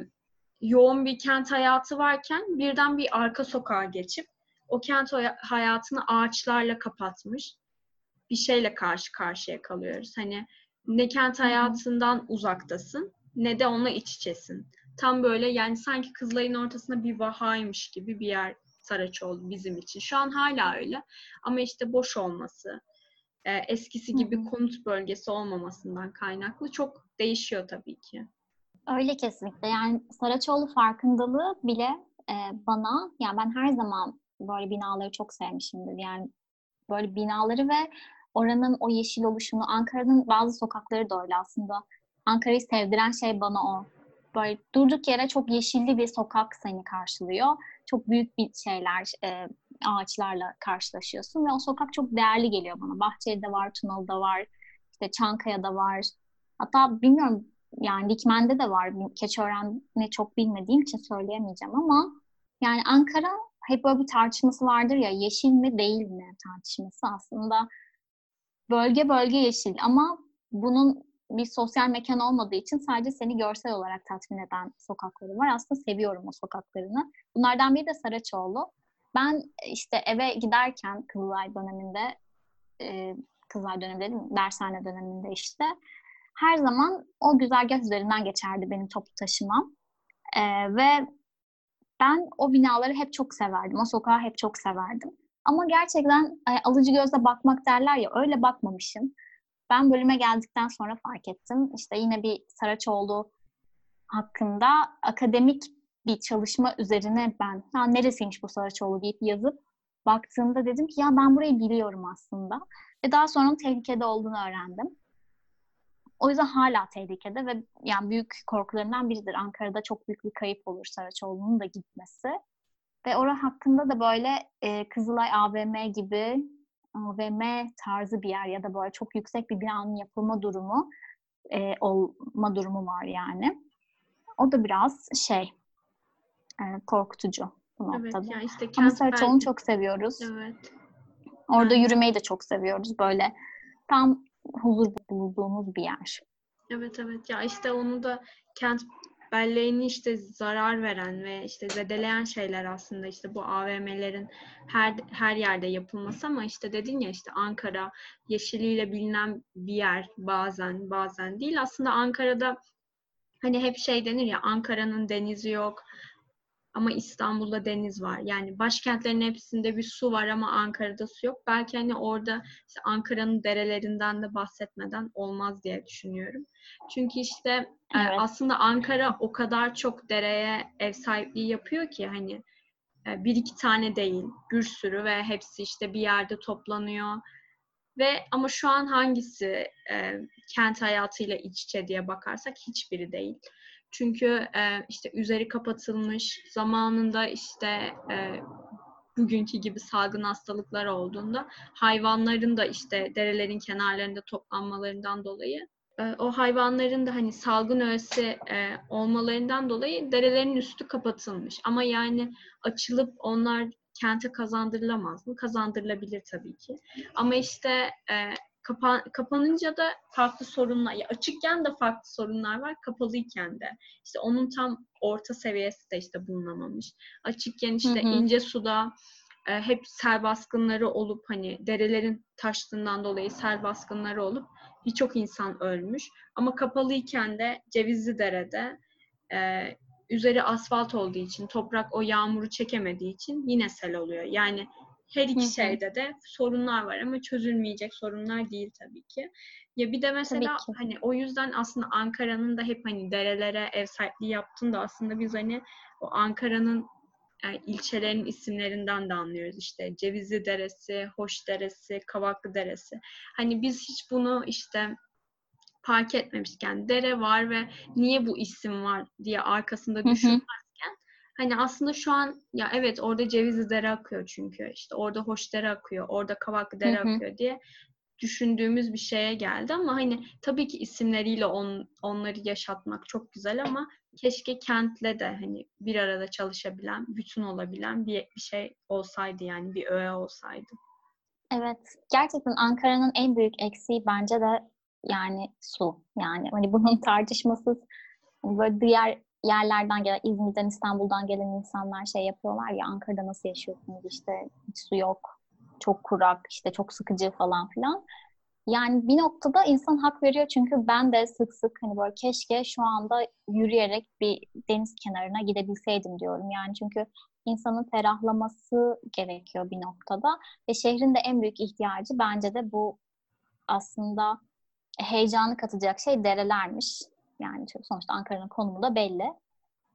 yoğun 0.61 1.05
bir 1.05 1.19
kent 1.19 1.53
hayatı 1.53 1.99
varken 1.99 2.59
birden 2.59 2.99
bir 2.99 3.19
arka 3.19 3.45
sokağa 3.45 3.85
geçip 3.85 4.27
o 4.69 4.81
kent 4.81 5.13
hayatını 5.39 6.01
ağaçlarla 6.09 6.79
kapatmış 6.79 7.55
bir 8.31 8.37
şeyle 8.37 8.75
karşı 8.75 9.13
karşıya 9.13 9.63
kalıyoruz. 9.63 10.13
Hani 10.17 10.47
ne 10.87 11.09
kent 11.09 11.41
hayatından 11.41 12.25
uzaktasın 12.29 13.13
ne 13.37 13.59
de 13.59 13.67
onunla 13.67 13.91
iç 13.91 14.15
içesin. 14.15 14.67
Tam 14.97 15.23
böyle 15.23 15.49
yani 15.49 15.77
sanki 15.77 16.13
Kızılay'ın 16.13 16.55
ortasında 16.55 17.05
bir 17.05 17.19
vahaymış 17.19 17.91
gibi 17.91 18.21
bir 18.21 18.27
yer 18.27 18.55
Saraçoğlu 18.89 19.51
bizim 19.51 19.77
için. 19.79 20.01
Şu 20.01 20.17
an 20.17 20.31
hala 20.31 20.75
öyle. 20.75 21.03
Ama 21.43 21.61
işte 21.61 21.93
boş 21.93 22.17
olması, 22.17 22.81
e, 23.45 23.57
eskisi 23.57 24.15
gibi 24.15 24.45
konut 24.45 24.87
bölgesi 24.87 25.31
olmamasından 25.31 26.13
kaynaklı 26.13 26.71
çok 26.71 27.07
değişiyor 27.19 27.69
tabii 27.69 28.01
ki. 28.01 28.27
Öyle 28.87 29.17
kesinlikle. 29.17 29.69
Yani 29.69 30.03
Saraçoğlu 30.21 30.67
farkındalığı 30.67 31.59
bile 31.65 31.89
e, 32.31 32.37
bana, 32.67 33.11
yani 33.21 33.37
ben 33.39 33.55
her 33.55 33.69
zaman 33.69 34.21
böyle 34.41 34.71
binaları 34.71 35.11
çok 35.11 35.35
sevmişimdir. 35.35 35.99
Yani 35.99 36.31
böyle 36.91 37.15
binaları 37.15 37.69
ve 37.69 37.91
oranın 38.35 38.77
o 38.81 38.89
yeşil 38.89 39.25
oluşunu, 39.25 39.71
Ankara'nın 39.71 40.27
bazı 40.27 40.59
sokakları 40.59 41.11
da 41.11 41.23
öyle 41.23 41.37
aslında. 41.37 41.75
Ankara'yı 42.27 42.61
sevdiren 42.61 43.11
şey 43.11 43.41
bana 43.41 43.63
o. 43.63 43.87
Böyle 44.35 44.59
durduk 44.75 45.09
yere 45.09 45.29
çok 45.29 45.51
yeşilli 45.51 45.99
bir 45.99 46.07
sokak 46.07 46.57
seni 46.57 46.85
karşılıyor. 46.85 47.57
Çok 47.91 48.09
büyük 48.09 48.39
bir 48.39 48.51
şeyler, 48.55 49.13
e, 49.25 49.49
ağaçlarla 49.87 50.55
karşılaşıyorsun 50.61 51.47
ve 51.47 51.53
o 51.53 51.59
sokak 51.59 51.93
çok 51.93 52.17
değerli 52.17 52.51
geliyor 52.51 52.81
bana. 52.81 53.01
Bahçeli'de 53.01 53.53
var, 53.53 53.71
Tunalı'da 53.81 54.21
var, 54.21 54.47
işte 54.93 55.11
Çankaya'da 55.11 55.75
var. 55.75 56.07
Hatta 56.59 57.03
bilmiyorum 57.03 57.47
yani 57.81 58.11
Dikmen'de 58.11 58.59
de 58.59 58.71
var. 58.71 58.93
Keçiören'i 59.21 60.11
çok 60.11 60.37
bilmediğim 60.37 60.83
için 60.83 60.99
söyleyemeyeceğim 60.99 61.75
ama 61.75 62.13
yani 62.61 62.83
Ankara 62.87 63.29
hep 63.69 63.85
böyle 63.85 63.99
bir 63.99 64.07
tartışması 64.07 64.65
vardır 64.65 64.97
ya 64.97 65.11
yeşil 65.11 65.51
mi 65.51 65.79
değil 65.79 66.07
mi 66.07 66.37
tartışması 66.45 67.07
aslında 67.07 67.69
bölge 68.71 69.09
bölge 69.09 69.37
yeşil 69.37 69.75
ama 69.83 70.19
bunun 70.53 71.08
bir 71.31 71.45
sosyal 71.45 71.89
mekan 71.89 72.21
olmadığı 72.21 72.55
için 72.55 72.79
sadece 72.79 73.11
seni 73.11 73.37
görsel 73.37 73.73
olarak 73.73 74.07
tatmin 74.07 74.39
eden 74.39 74.73
sokakları 74.79 75.39
var. 75.39 75.49
Aslında 75.55 75.81
seviyorum 75.81 76.25
o 76.29 76.33
sokaklarını. 76.33 77.13
Bunlardan 77.37 77.75
biri 77.75 77.87
de 77.87 77.95
Saraçoğlu. 77.95 78.73
Ben 79.15 79.43
işte 79.67 79.97
eve 80.07 80.35
giderken 80.35 81.03
Kızılay 81.03 81.55
döneminde 81.55 82.19
e, 82.81 83.17
Kızılay 83.49 83.81
döneminde 83.81 84.05
dedim, 84.05 84.37
dershane 84.37 84.85
döneminde 84.85 85.29
işte 85.33 85.65
her 86.37 86.57
zaman 86.57 87.07
o 87.21 87.39
güzergah 87.39 87.81
üzerinden 87.81 88.25
geçerdi 88.25 88.71
benim 88.71 88.89
toplu 88.89 89.11
taşımam. 89.21 89.73
E, 90.37 90.43
ve 90.77 91.07
ben 92.01 92.29
o 92.39 92.53
binaları 92.53 92.93
hep 92.93 93.13
çok 93.13 93.35
severdim. 93.35 93.79
O 93.81 93.85
sokağı 93.85 94.21
hep 94.21 94.39
çok 94.39 94.59
severdim. 94.59 95.11
Ama 95.45 95.67
gerçekten 95.67 96.41
e, 96.49 96.53
alıcı 96.65 96.93
gözle 96.93 97.25
bakmak 97.25 97.67
derler 97.67 97.97
ya 97.97 98.11
öyle 98.15 98.43
bakmamışım. 98.43 99.15
Ben 99.71 99.93
bölüme 99.93 100.17
geldikten 100.17 100.69
sonra 100.69 100.97
fark 101.07 101.29
ettim. 101.29 101.71
İşte 101.77 101.99
yine 101.99 102.23
bir 102.23 102.43
Saraçoğlu 102.49 103.33
hakkında 104.07 104.69
akademik 105.03 105.63
bir 106.07 106.21
çalışma 106.21 106.75
üzerine 106.79 107.37
ben 107.41 107.63
ha, 107.73 107.87
neresiymiş 107.87 108.43
bu 108.43 108.49
Saraçoğlu 108.49 109.03
deyip 109.03 109.19
yazıp 109.21 109.59
baktığımda 110.07 110.67
dedim 110.67 110.87
ki 110.87 111.01
ya 111.01 111.09
ben 111.13 111.37
burayı 111.37 111.59
biliyorum 111.59 112.05
aslında. 112.05 112.61
Ve 113.05 113.13
daha 113.13 113.29
sonra 113.29 113.57
tehlikede 113.57 114.05
olduğunu 114.05 114.37
öğrendim. 114.49 114.97
O 116.19 116.29
yüzden 116.29 116.47
hala 116.47 116.89
tehlikede 116.89 117.47
ve 117.47 117.65
yani 117.83 118.11
büyük 118.11 118.35
korkularından 118.47 119.11
biridir. 119.11 119.35
Ankara'da 119.35 119.83
çok 119.83 120.09
büyük 120.09 120.25
bir 120.25 120.31
kayıp 120.31 120.69
olur 120.69 120.85
Saraçoğlu'nun 120.85 121.61
da 121.61 121.65
gitmesi. 121.65 122.29
Ve 123.07 123.17
orası 123.17 123.41
hakkında 123.41 123.89
da 123.89 124.01
böyle 124.01 124.29
e, 124.63 124.89
Kızılay 124.89 125.29
AVM 125.33 125.93
gibi 125.93 126.45
AVM 127.07 127.71
tarzı 127.77 128.23
bir 128.23 128.29
yer 128.29 128.47
ya 128.47 128.63
da 128.63 128.75
böyle 128.75 128.93
çok 128.93 129.15
yüksek 129.15 129.51
bir 129.51 129.61
binanın 129.61 129.97
yapılma 129.97 130.43
durumu 130.43 130.91
e, 131.53 131.75
olma 131.81 132.57
durumu 132.57 132.87
var 132.87 133.05
yani. 133.05 133.63
O 134.39 134.53
da 134.53 134.65
biraz 134.65 135.09
şey 135.27 135.53
e, 136.61 136.65
korkutucu 136.87 137.53
bu 137.79 137.93
evet, 137.95 138.05
noktada. 138.05 138.33
Yani 138.33 138.45
işte 138.45 138.69
Ama 138.79 138.91
Saraçoğlu'nu 138.91 139.41
çok 139.41 139.61
seviyoruz. 139.61 140.19
Evet. 140.23 140.73
Orada 141.49 141.75
yani. 141.75 141.83
yürümeyi 141.83 142.15
de 142.15 142.21
çok 142.21 142.45
seviyoruz. 142.45 142.99
Böyle 142.99 143.35
tam 143.89 144.25
huzur 144.63 144.93
bulduğumuz 145.11 145.75
bir 145.75 145.83
yer. 145.83 146.21
Evet 146.71 146.99
evet 146.99 147.31
ya 147.31 147.43
işte 147.43 147.73
onu 147.73 148.03
da 148.03 148.23
kent 148.55 148.83
belleğini 149.33 149.87
işte 149.87 150.17
zarar 150.17 150.83
veren 150.83 151.25
ve 151.25 151.45
işte 151.45 151.69
zedeleyen 151.69 152.25
şeyler 152.25 152.65
aslında 152.65 153.07
işte 153.07 153.35
bu 153.35 153.43
AVM'lerin 153.43 154.29
her 154.67 154.95
her 155.11 155.37
yerde 155.37 155.67
yapılması 155.67 156.27
ama 156.27 156.45
işte 156.45 156.73
dedin 156.73 157.01
ya 157.01 157.11
işte 157.11 157.31
Ankara 157.33 157.91
yeşiliyle 158.29 158.93
bilinen 158.93 159.45
bir 159.57 159.75
yer 159.75 160.09
bazen 160.19 160.91
bazen 160.91 161.41
değil. 161.41 161.63
Aslında 161.63 161.93
Ankara'da 161.93 162.57
hani 163.43 163.63
hep 163.63 163.77
şey 163.77 164.05
denir 164.05 164.27
ya 164.27 164.41
Ankara'nın 164.43 165.09
denizi 165.09 165.51
yok 165.51 165.85
ama 166.79 166.93
İstanbul'da 166.93 167.65
deniz 167.65 168.03
var. 168.03 168.19
Yani 168.23 168.59
başkentlerin 168.59 169.21
hepsinde 169.21 169.77
bir 169.77 169.83
su 169.83 170.13
var 170.13 170.29
ama 170.29 170.51
Ankara'da 170.51 171.07
su 171.07 171.27
yok. 171.27 171.43
Belki 171.47 171.79
hani 171.79 171.95
orada 171.95 172.43
işte 172.69 172.81
Ankara'nın 172.85 173.43
derelerinden 173.43 174.23
de 174.23 174.35
bahsetmeden 174.35 175.11
olmaz 175.15 175.65
diye 175.65 175.87
düşünüyorum. 175.87 176.45
Çünkü 176.95 177.21
işte 177.21 177.51
e, 177.95 177.99
evet. 177.99 178.13
aslında 178.19 178.59
Ankara 178.59 179.17
o 179.21 179.33
kadar 179.33 179.75
çok 179.75 180.09
dereye 180.09 180.73
ev 180.81 180.93
sahipliği 180.93 181.49
yapıyor 181.49 181.91
ki 181.91 182.07
hani 182.07 182.43
e, 183.07 183.25
bir 183.25 183.37
iki 183.37 183.55
tane 183.55 183.97
değil, 183.97 184.25
bir 184.53 184.63
sürü 184.63 185.05
ve 185.05 185.23
hepsi 185.23 185.63
işte 185.63 185.95
bir 185.95 186.01
yerde 186.01 186.39
toplanıyor. 186.39 187.17
Ve 187.99 188.11
ama 188.31 188.49
şu 188.49 188.69
an 188.69 188.87
hangisi 188.87 189.67
e, 189.93 190.21
kent 190.55 190.83
hayatıyla 190.83 191.37
iç 191.37 191.63
içe 191.63 191.89
diye 191.89 192.09
bakarsak 192.09 192.57
hiçbiri 192.69 193.13
değil. 193.13 193.39
Çünkü 193.91 194.27
e, 194.57 194.87
işte 194.89 195.11
üzeri 195.15 195.49
kapatılmış 195.49 196.41
zamanında 196.55 197.27
işte 197.27 197.67
e, 198.11 198.41
bugünkü 199.19 199.59
gibi 199.59 199.81
salgın 199.81 200.23
hastalıklar 200.23 200.87
olduğunda 200.87 201.47
hayvanların 201.75 202.57
da 202.57 202.65
işte 202.65 203.13
derelerin 203.15 203.59
kenarlarında 203.59 204.21
toplanmalarından 204.21 205.25
dolayı 205.25 205.69
e, 205.99 206.15
o 206.19 206.33
hayvanların 206.33 207.07
da 207.07 207.15
hani 207.15 207.33
salgın 207.33 207.81
öğesi 207.81 208.39
e, 208.51 208.77
olmalarından 208.89 209.71
dolayı 209.71 210.13
derelerin 210.13 210.57
üstü 210.57 210.89
kapatılmış. 210.89 211.61
Ama 211.65 211.83
yani 211.83 212.33
açılıp 212.63 213.15
onlar 213.19 213.69
kente 214.01 214.33
kazandırılamaz 214.33 215.27
mı? 215.27 215.37
Kazandırılabilir 215.37 216.23
tabii 216.31 216.57
ki. 216.57 216.77
Ama 217.15 217.35
işte 217.35 217.91
e, 218.11 218.15
Kapan, 218.69 219.03
kapanınca 219.13 219.77
da 219.77 219.89
farklı 220.11 220.47
sorunlar, 220.47 220.93
ya 220.93 221.07
açıkken 221.09 221.65
de 221.65 221.69
farklı 221.79 222.11
sorunlar 222.11 222.59
var, 222.59 222.75
kapalıyken 222.85 223.61
de. 223.61 223.71
İşte 224.05 224.21
onun 224.21 224.51
tam 224.51 224.87
orta 225.01 225.35
seviyesi 225.35 225.91
de 225.91 225.99
işte 225.99 226.27
bulunamamış. 226.27 226.93
Açıkken 227.25 227.75
işte 227.75 228.03
hı 228.03 228.09
hı. 228.09 228.13
ince 228.13 228.41
suda 228.41 228.93
e, 229.49 229.61
hep 229.61 229.81
sel 229.85 230.23
baskınları 230.23 230.91
olup 230.91 231.25
hani 231.29 231.59
derelerin 231.61 232.25
taştığından 232.37 233.05
dolayı 233.05 233.31
sel 233.31 233.63
baskınları 233.63 234.25
olup 234.25 234.47
birçok 234.87 235.17
insan 235.17 235.63
ölmüş. 235.63 236.09
Ama 236.35 236.55
kapalıyken 236.55 237.39
de 237.39 237.63
Cevizli 237.71 238.19
Dere'de 238.19 238.79
e, 239.33 239.69
üzeri 240.11 240.43
asfalt 240.43 240.95
olduğu 240.95 241.19
için, 241.19 241.47
toprak 241.47 241.95
o 241.95 242.01
yağmuru 242.01 242.51
çekemediği 242.51 243.15
için 243.15 243.45
yine 243.47 243.69
sel 243.69 243.95
oluyor. 243.95 244.25
Yani 244.25 244.69
her 245.15 245.29
iki 245.29 245.47
şeyde 245.47 245.95
de 245.95 246.13
sorunlar 246.27 246.83
var 246.83 246.99
ama 246.99 247.23
çözülmeyecek 247.23 247.95
sorunlar 247.95 248.51
değil 248.51 248.71
tabii 248.81 249.03
ki. 249.03 249.31
Ya 249.77 249.93
bir 249.93 250.03
de 250.03 250.13
mesela 250.13 250.57
hani 250.77 250.95
o 251.03 251.13
yüzden 251.13 251.53
aslında 251.53 251.87
Ankara'nın 251.91 252.57
da 252.57 252.63
hep 252.63 252.81
hani 252.85 253.11
derelere 253.11 253.71
ev 253.73 253.87
sahipliği 253.87 254.31
yaptığında 254.31 254.81
aslında 254.81 255.19
biz 255.19 255.35
hani 255.35 255.63
o 256.01 256.09
Ankara'nın 256.11 256.87
yani 257.45 257.61
ilçelerin 257.67 258.25
isimlerinden 258.25 259.09
de 259.09 259.15
anlıyoruz. 259.15 259.59
İşte 259.59 259.97
Cevizli 259.97 260.45
Deresi, 260.45 261.09
Hoş 261.17 261.49
Deresi, 261.49 262.01
Kavaklı 262.07 262.55
Deresi. 262.55 263.01
Hani 263.37 263.63
biz 263.63 263.89
hiç 263.89 264.11
bunu 264.11 264.45
işte 264.47 264.97
fark 265.83 266.15
etmemişken 266.15 266.89
dere 266.89 267.21
var 267.21 267.51
ve 267.51 267.69
niye 267.97 268.27
bu 268.27 268.39
isim 268.39 268.85
var? 268.85 269.09
diye 269.25 269.41
arkasında 269.41 270.05
düşünmezken 270.05 270.68
hani 271.39 271.57
aslında 271.57 271.93
şu 271.93 272.13
an 272.13 272.43
ya 272.53 272.71
evet 272.75 273.01
orada 273.01 273.29
Cevizli 273.29 273.71
Dere 273.71 273.91
akıyor 273.91 274.27
çünkü 274.27 274.71
işte 274.75 274.95
orada 274.95 275.21
Hoş 275.21 275.55
Dere 275.55 275.71
akıyor, 275.71 276.07
orada 276.09 276.39
Kavaklı 276.39 276.81
Dere 276.81 277.01
akıyor 277.01 277.39
diye 277.39 277.61
düşündüğümüz 278.23 278.93
bir 278.93 278.99
şeye 278.99 279.35
geldi 279.35 279.75
ama 279.75 279.95
hani 279.95 280.25
tabii 280.43 280.69
ki 280.69 280.79
isimleriyle 280.79 281.47
on, 281.47 281.89
onları 282.03 282.39
yaşatmak 282.45 283.09
çok 283.09 283.33
güzel 283.33 283.65
ama 283.65 283.89
keşke 284.17 284.59
kentle 284.59 285.19
de 285.19 285.37
hani 285.41 285.67
bir 285.81 285.97
arada 285.97 286.31
çalışabilen, 286.31 287.05
bütün 287.09 287.43
olabilen 287.43 288.07
bir, 288.07 288.27
bir 288.37 288.41
şey 288.41 288.77
olsaydı 288.89 289.45
yani 289.45 289.75
bir 289.75 289.87
öğe 289.87 290.13
olsaydı. 290.13 290.73
Evet. 291.53 291.97
Gerçekten 292.13 292.55
Ankara'nın 292.57 293.13
en 293.15 293.37
büyük 293.37 293.63
eksiği 293.63 294.03
bence 294.07 294.41
de 294.41 294.69
yani 295.05 295.55
su. 295.61 296.05
Yani 296.19 296.49
hani 296.51 296.73
bunun 296.73 297.01
tartışmasız 297.05 297.79
hani 298.45 298.59
böyle 298.59 298.81
diğer 298.81 299.19
yerlerden 299.45 300.05
gelen, 300.05 300.21
İzmir'den, 300.25 300.67
İstanbul'dan 300.69 301.27
gelen 301.27 301.47
insanlar 301.47 302.07
şey 302.07 302.25
yapıyorlar 302.25 302.71
ya 302.71 302.87
Ankara'da 302.87 303.27
nasıl 303.27 303.49
yaşıyorsunuz 303.49 304.05
işte 304.05 304.33
hiç 304.69 304.79
su 304.79 304.97
yok, 304.97 305.41
çok 305.81 306.05
kurak, 306.05 306.41
işte 306.51 306.73
çok 306.73 306.93
sıkıcı 306.93 307.31
falan 307.31 307.69
filan. 307.69 308.05
Yani 308.67 309.09
bir 309.09 309.17
noktada 309.17 309.65
insan 309.65 309.97
hak 309.97 310.23
veriyor 310.23 310.47
çünkü 310.49 310.77
ben 310.89 311.13
de 311.13 311.27
sık 311.27 311.55
sık 311.55 311.73
hani 311.83 311.97
böyle 311.97 312.15
keşke 312.15 312.65
şu 312.65 312.83
anda 312.83 313.27
yürüyerek 313.49 314.09
bir 314.21 314.41
deniz 314.71 314.95
kenarına 315.05 315.41
gidebilseydim 315.47 316.19
diyorum. 316.19 316.51
Yani 316.51 316.75
çünkü 316.75 317.07
insanın 317.45 317.89
ferahlaması 317.91 319.01
gerekiyor 319.13 319.71
bir 319.71 319.77
noktada 319.77 320.29
ve 320.69 320.75
şehrin 320.75 321.15
de 321.15 321.19
en 321.19 321.43
büyük 321.43 321.61
ihtiyacı 321.61 322.19
bence 322.19 322.55
de 322.55 322.73
bu 322.73 322.99
aslında 323.69 324.41
heyecanı 324.99 325.57
katacak 325.57 326.01
şey 326.01 326.25
derelermiş. 326.25 327.03
Yani 327.41 327.67
sonuçta 327.83 328.15
Ankara'nın 328.15 328.49
konumu 328.49 328.83
da 328.83 328.95
belli. 328.95 329.33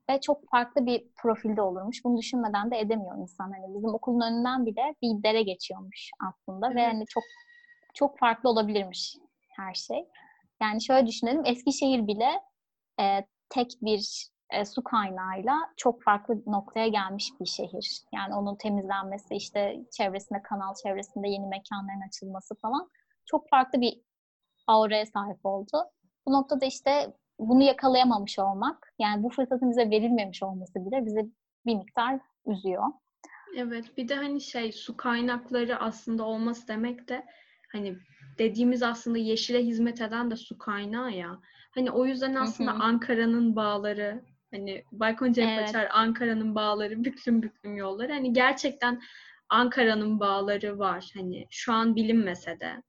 Ve 0.10 0.21
çok 0.21 0.49
farklı 0.49 0.86
bir 0.86 1.08
profilde 1.15 1.62
olurmuş. 1.62 2.06
Bunu 2.06 2.17
düşünmeden 2.17 2.71
de 2.71 2.79
edemiyor 2.79 3.17
insan. 3.17 3.51
Hani 3.51 3.75
bizim 3.75 3.93
okulun 3.93 4.21
önünden 4.21 4.65
bile 4.65 4.95
bir 5.01 5.23
dere 5.23 5.43
geçiyormuş 5.43 6.12
aslında. 6.27 6.67
Evet. 6.67 6.75
Ve 6.75 6.86
hani 6.86 7.06
çok 7.06 7.23
çok 7.93 8.19
farklı 8.19 8.49
olabilirmiş 8.49 9.17
her 9.49 9.73
şey. 9.73 10.10
Yani 10.62 10.84
şöyle 10.84 11.08
düşünelim. 11.08 11.45
Eskişehir 11.45 12.08
bile 12.08 12.41
e, 12.99 13.25
tek 13.49 13.71
bir 13.82 14.29
e, 14.49 14.65
su 14.65 14.84
kaynağıyla 14.84 15.60
çok 15.77 16.03
farklı 16.03 16.41
noktaya 16.45 16.88
gelmiş 16.88 17.32
bir 17.39 17.45
şehir. 17.45 18.01
Yani 18.13 18.36
onun 18.36 18.56
temizlenmesi, 18.56 19.36
işte 19.36 19.79
çevresinde 19.91 20.41
kanal 20.41 20.73
çevresinde 20.84 21.29
yeni 21.29 21.47
mekanların 21.47 22.08
açılması 22.08 22.56
falan 22.56 22.89
çok 23.25 23.49
farklı 23.49 23.82
bir 23.82 24.01
auraya 24.67 25.06
sahip 25.06 25.45
oldu. 25.45 25.84
Bu 26.25 26.34
noktada 26.34 26.65
işte 26.65 27.13
bunu 27.49 27.63
yakalayamamış 27.63 28.39
olmak, 28.39 28.93
yani 28.99 29.23
bu 29.23 29.29
fırsatın 29.29 29.69
bize 29.69 29.89
verilmemiş 29.89 30.43
olması 30.43 30.86
bile 30.86 31.06
bize 31.06 31.25
bir 31.65 31.75
miktar 31.75 32.19
üzüyor. 32.45 32.84
Evet, 33.58 33.97
bir 33.97 34.08
de 34.08 34.15
hani 34.15 34.41
şey 34.41 34.71
su 34.71 34.97
kaynakları 34.97 35.79
aslında 35.79 36.23
olması 36.23 36.67
demek 36.67 37.10
de 37.10 37.25
hani 37.71 37.97
dediğimiz 38.38 38.84
aslında 38.84 39.17
yeşile 39.17 39.65
hizmet 39.65 40.01
eden 40.01 40.32
de 40.32 40.36
su 40.36 40.58
kaynağı 40.58 41.12
ya. 41.12 41.39
Hani 41.71 41.91
o 41.91 42.06
yüzden 42.06 42.36
aslında 42.36 42.71
Ankara'nın 42.71 43.56
bağları 43.56 44.21
hani 44.51 44.84
Baykon 44.91 45.34
Cephaçar 45.34 45.82
evet. 45.82 45.91
Ankara'nın 45.93 46.56
bağları 46.56 47.03
büklüm 47.03 47.41
büklüm 47.41 47.77
yolları 47.77 48.13
hani 48.13 48.34
gerçekten 48.34 49.01
Ankara'nın 49.49 50.19
bağları 50.19 50.79
var. 50.79 51.12
Hani 51.13 51.47
şu 51.49 51.73
an 51.73 51.95
bilinmese 51.95 52.60
de 52.60 52.84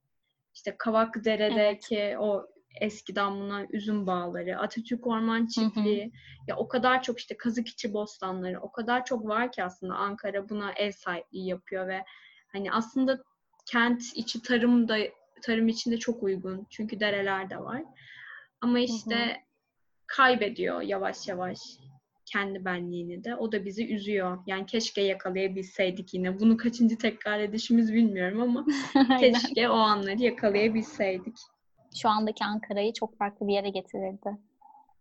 işte 0.53 0.75
Kavakdere'deki 0.77 1.97
evet. 1.97 2.17
o 2.19 2.47
eskiden 2.81 3.31
bulunan 3.31 3.67
üzüm 3.69 4.07
bağları, 4.07 4.59
Atatürk 4.59 5.07
Orman 5.07 5.45
Çiftliği, 5.45 6.03
hı 6.03 6.07
hı. 6.07 6.11
ya 6.47 6.55
o 6.57 6.67
kadar 6.67 7.03
çok 7.03 7.19
işte 7.19 7.37
Kazıkçı 7.37 7.93
bostanları, 7.93 8.61
o 8.61 8.71
kadar 8.71 9.05
çok 9.05 9.27
var 9.27 9.51
ki 9.51 9.63
aslında 9.63 9.95
Ankara 9.95 10.49
buna 10.49 10.71
ev 10.73 10.91
sahipliği 10.91 11.47
yapıyor 11.47 11.87
ve 11.87 12.05
hani 12.47 12.71
aslında 12.71 13.23
kent 13.65 14.01
içi 14.15 14.41
tarım 14.41 14.87
da 14.87 14.97
tarım 15.41 15.67
içinde 15.67 15.97
çok 15.97 16.23
uygun. 16.23 16.67
Çünkü 16.69 16.99
dereler 16.99 17.49
de 17.49 17.57
var. 17.57 17.83
Ama 18.61 18.79
işte 18.79 19.15
hı 19.15 19.31
hı. 19.31 19.35
kaybediyor 20.07 20.81
yavaş 20.81 21.27
yavaş 21.27 21.59
kendi 22.25 22.65
benliğini 22.65 23.23
de. 23.23 23.35
O 23.35 23.51
da 23.51 23.65
bizi 23.65 23.93
üzüyor. 23.93 24.37
Yani 24.47 24.65
keşke 24.65 25.01
yakalayabilseydik 25.01 26.13
yine. 26.13 26.39
Bunu 26.39 26.57
kaçıncı 26.57 26.97
tekrar 26.97 27.39
edişimiz 27.39 27.93
bilmiyorum 27.93 28.41
ama 28.41 28.65
keşke 29.19 29.69
o 29.69 29.73
anları 29.73 30.21
yakalayabilseydik. 30.21 31.35
Şu 31.95 32.09
andaki 32.09 32.45
Ankara'yı 32.45 32.93
çok 32.93 33.17
farklı 33.17 33.47
bir 33.47 33.53
yere 33.53 33.69
getirirdi. 33.69 34.37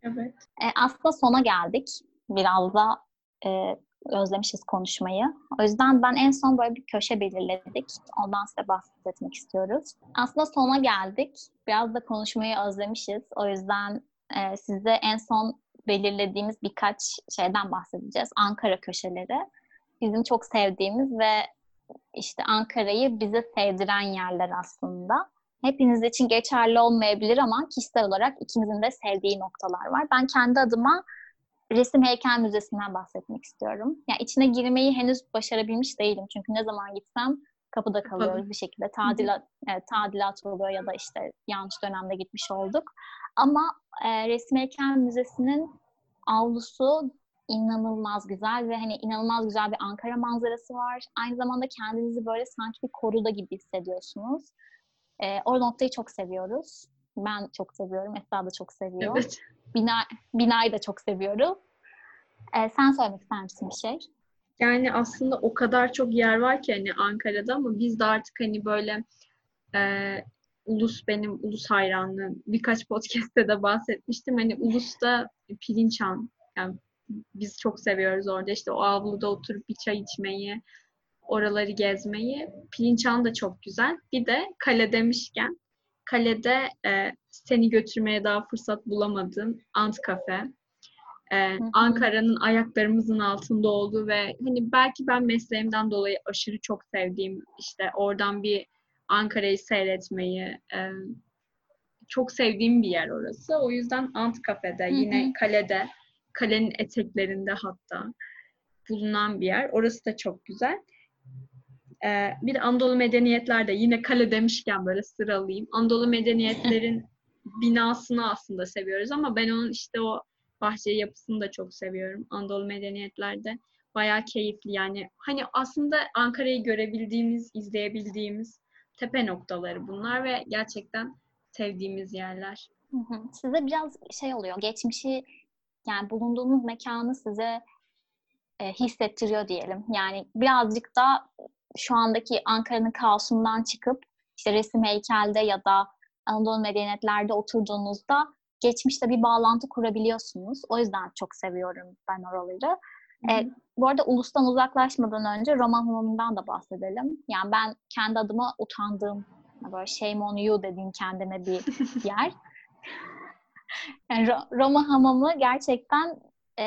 Evet. 0.02 0.34
E, 0.62 0.66
aslında 0.84 1.12
sona 1.12 1.40
geldik. 1.40 1.88
Biraz 2.30 2.74
da 2.74 3.00
e, 3.46 3.76
özlemişiz 4.06 4.64
konuşmayı. 4.64 5.24
O 5.58 5.62
yüzden 5.62 6.02
ben 6.02 6.14
en 6.14 6.30
son 6.30 6.58
böyle 6.58 6.74
bir 6.74 6.84
köşe 6.86 7.20
belirledik. 7.20 7.86
Ondan 8.24 8.44
size 8.44 8.68
bahsetmek 8.68 9.34
istiyoruz. 9.34 9.94
Aslında 10.14 10.46
sona 10.46 10.78
geldik. 10.78 11.38
Biraz 11.66 11.94
da 11.94 12.04
konuşmayı 12.04 12.56
özlemişiz. 12.58 13.22
O 13.36 13.46
yüzden 13.46 14.02
e, 14.36 14.56
size 14.56 14.90
en 14.90 15.16
son 15.16 15.60
belirlediğimiz 15.86 16.62
birkaç 16.62 17.18
şeyden 17.36 17.72
bahsedeceğiz. 17.72 18.30
Ankara 18.36 18.80
köşeleri. 18.80 19.38
Bizim 20.00 20.22
çok 20.22 20.44
sevdiğimiz 20.44 21.18
ve 21.18 21.32
işte 22.14 22.42
Ankara'yı 22.44 23.20
bize 23.20 23.42
sevdiren 23.54 24.00
yerler 24.00 24.50
aslında. 24.58 25.33
Hepiniz 25.64 26.02
için 26.02 26.28
geçerli 26.28 26.80
olmayabilir 26.80 27.38
ama 27.38 27.68
kişisel 27.74 28.04
olarak 28.04 28.36
ikimizin 28.40 28.82
de 28.82 28.90
sevdiği 28.90 29.40
noktalar 29.40 29.86
var. 29.90 30.06
Ben 30.10 30.26
kendi 30.26 30.60
adıma 30.60 31.04
Resim 31.72 32.02
Heykel 32.02 32.40
Müzesi'nden 32.40 32.94
bahsetmek 32.94 33.44
istiyorum. 33.44 33.96
Yani 34.08 34.18
içine 34.20 34.46
girmeyi 34.46 34.92
henüz 34.92 35.20
başarabilmiş 35.34 35.98
değilim. 36.00 36.24
Çünkü 36.32 36.54
ne 36.54 36.64
zaman 36.64 36.94
gitsem 36.94 37.36
kapıda 37.70 38.02
kalıyoruz 38.02 38.40
Tabii. 38.40 38.50
bir 38.50 38.54
şekilde. 38.54 38.90
Tadilat, 38.90 39.42
evet, 39.68 39.84
tadilat 39.86 40.46
oluyor 40.46 40.70
ya 40.70 40.86
da 40.86 40.92
işte 40.92 41.32
yanlış 41.48 41.74
dönemde 41.82 42.14
gitmiş 42.14 42.50
olduk. 42.50 42.92
Ama 43.36 43.62
e, 44.04 44.28
Resim 44.28 44.58
Heykel 44.58 44.96
Müzesi'nin 44.96 45.70
avlusu 46.26 47.10
inanılmaz 47.48 48.26
güzel 48.26 48.68
ve 48.68 48.76
hani 48.76 48.96
inanılmaz 48.96 49.44
güzel 49.44 49.70
bir 49.72 49.76
Ankara 49.80 50.16
manzarası 50.16 50.74
var. 50.74 51.04
Aynı 51.16 51.36
zamanda 51.36 51.66
kendinizi 51.68 52.26
böyle 52.26 52.46
sanki 52.46 52.78
bir 52.82 52.90
koruda 52.92 53.30
gibi 53.30 53.56
hissediyorsunuz. 53.56 54.44
E, 55.22 55.40
o 55.44 55.60
noktayı 55.60 55.90
çok 55.90 56.10
seviyoruz. 56.10 56.86
Ben 57.16 57.48
çok 57.52 57.74
seviyorum. 57.74 58.14
Esra 58.16 58.46
da 58.46 58.50
çok 58.50 58.72
seviyor. 58.72 59.16
Evet. 59.16 59.40
Bina, 59.74 59.92
binayı 60.34 60.72
da 60.72 60.78
çok 60.78 61.00
seviyorum. 61.00 61.58
E, 62.56 62.68
sen 62.68 62.92
söylemek 62.92 63.22
ister 63.22 63.42
misin 63.42 63.68
bir 63.70 63.74
şey? 63.74 63.98
Yani 64.60 64.92
aslında 64.92 65.38
o 65.38 65.54
kadar 65.54 65.92
çok 65.92 66.14
yer 66.14 66.38
var 66.38 66.62
ki 66.62 66.72
hani 66.72 66.92
Ankara'da 66.92 67.54
ama 67.54 67.78
biz 67.78 68.00
de 68.00 68.04
artık 68.04 68.34
hani 68.40 68.64
böyle 68.64 69.04
e, 69.74 69.80
ulus 70.64 71.08
benim 71.08 71.32
ulus 71.32 71.70
hayranlığım. 71.70 72.42
Birkaç 72.46 72.88
podcast'te 72.88 73.48
de 73.48 73.62
bahsetmiştim. 73.62 74.36
Hani 74.36 74.56
ulusta 74.56 75.28
pirinçan 75.60 76.30
yani 76.56 76.74
biz 77.34 77.58
çok 77.58 77.80
seviyoruz 77.80 78.28
orada 78.28 78.50
işte 78.50 78.72
o 78.72 78.80
avluda 78.82 79.30
oturup 79.30 79.68
bir 79.68 79.74
çay 79.84 79.98
içmeyi, 79.98 80.62
oraları 81.28 81.70
gezmeyi. 81.70 82.48
Pirinçan 82.72 83.24
da 83.24 83.32
çok 83.32 83.62
güzel. 83.62 83.96
Bir 84.12 84.26
de 84.26 84.44
kale 84.58 84.92
demişken 84.92 85.58
kalede 86.04 86.68
e, 86.86 87.12
seni 87.30 87.70
götürmeye 87.70 88.24
daha 88.24 88.46
fırsat 88.46 88.86
bulamadığım 88.86 89.58
Ant 89.74 89.96
Cafe. 90.06 90.44
E, 91.32 91.58
Ankara'nın 91.72 92.36
ayaklarımızın 92.36 93.18
altında 93.18 93.68
olduğu 93.68 94.06
ve 94.06 94.36
hani 94.44 94.72
belki 94.72 95.06
ben 95.06 95.24
mesleğimden 95.24 95.90
dolayı 95.90 96.18
aşırı 96.26 96.56
çok 96.62 96.84
sevdiğim 96.84 97.42
işte 97.58 97.90
oradan 97.96 98.42
bir 98.42 98.66
Ankara'yı 99.08 99.58
seyretmeyi 99.58 100.42
e, 100.74 100.90
çok 102.08 102.32
sevdiğim 102.32 102.82
bir 102.82 102.88
yer 102.88 103.08
orası. 103.08 103.58
O 103.62 103.70
yüzden 103.70 104.10
Ant 104.14 104.36
Cafe'de 104.46 104.88
yine 104.92 105.32
kalede, 105.40 105.86
kalenin 106.32 106.72
eteklerinde 106.78 107.52
hatta 107.52 108.12
bulunan 108.90 109.40
bir 109.40 109.46
yer. 109.46 109.68
Orası 109.72 110.04
da 110.04 110.16
çok 110.16 110.44
güzel. 110.44 110.78
Ee, 112.04 112.30
bir 112.42 112.54
de 112.54 112.60
Anadolu 112.60 112.96
Medeniyetler 112.96 113.68
de 113.68 113.72
yine 113.72 114.02
kale 114.02 114.30
demişken 114.30 114.86
böyle 114.86 115.02
sıralayayım. 115.02 115.66
Anadolu 115.72 116.06
Medeniyetlerin 116.06 117.06
binasını 117.62 118.30
aslında 118.30 118.66
seviyoruz 118.66 119.12
ama 119.12 119.36
ben 119.36 119.50
onun 119.50 119.70
işte 119.70 120.00
o 120.00 120.22
bahçe 120.60 120.90
yapısını 120.90 121.40
da 121.40 121.50
çok 121.50 121.74
seviyorum 121.74 122.26
Anadolu 122.30 122.64
Medeniyetlerde. 122.66 123.58
bayağı 123.94 124.24
keyifli 124.24 124.72
yani. 124.72 125.08
Hani 125.16 125.42
aslında 125.52 125.96
Ankara'yı 126.14 126.64
görebildiğimiz, 126.64 127.50
izleyebildiğimiz 127.54 128.60
tepe 128.96 129.26
noktaları 129.26 129.88
bunlar 129.88 130.24
ve 130.24 130.44
gerçekten 130.48 131.16
sevdiğimiz 131.50 132.14
yerler. 132.14 132.68
Hı 132.90 132.96
hı. 132.96 133.22
Size 133.32 133.66
biraz 133.66 133.96
şey 134.10 134.34
oluyor, 134.34 134.60
geçmişi 134.60 135.24
yani 135.88 136.10
bulunduğunuz 136.10 136.64
mekanı 136.64 137.14
size 137.14 137.60
e, 138.60 138.72
hissettiriyor 138.72 139.48
diyelim. 139.48 139.84
Yani 139.94 140.28
birazcık 140.34 140.96
da 140.96 141.28
şu 141.76 141.94
andaki 141.94 142.42
Ankara'nın 142.44 142.90
kaosundan 142.90 143.62
çıkıp 143.62 144.02
işte 144.36 144.52
resim 144.52 144.84
heykelde 144.84 145.40
ya 145.40 145.64
da 145.64 145.88
Anadolu 146.26 146.58
medeniyetlerde 146.58 147.32
oturduğunuzda 147.32 148.28
geçmişle 148.60 149.08
bir 149.08 149.22
bağlantı 149.22 149.68
kurabiliyorsunuz. 149.68 150.62
O 150.68 150.78
yüzden 150.78 151.10
çok 151.14 151.34
seviyorum 151.34 151.96
ben 152.08 152.22
oraları. 152.22 152.78
E, 153.30 153.50
bu 153.76 153.88
arada 153.88 154.04
ulustan 154.04 154.46
uzaklaşmadan 154.46 155.38
önce 155.38 155.56
roman 155.56 155.86
hamamından 155.86 156.36
da 156.36 156.46
bahsedelim. 156.46 157.24
Yani 157.28 157.52
ben 157.52 157.76
kendi 157.88 158.18
adıma 158.18 158.54
utandığım, 158.58 159.24
böyle 159.72 159.86
shame 159.86 160.24
on 160.24 160.36
you 160.36 160.62
dediğim 160.62 160.92
kendime 160.92 161.46
bir 161.46 161.64
yer. 162.04 162.32
yani 164.10 164.28
Roma 164.52 164.88
hamamı 164.88 165.38
gerçekten 165.38 166.20
e, 166.58 166.64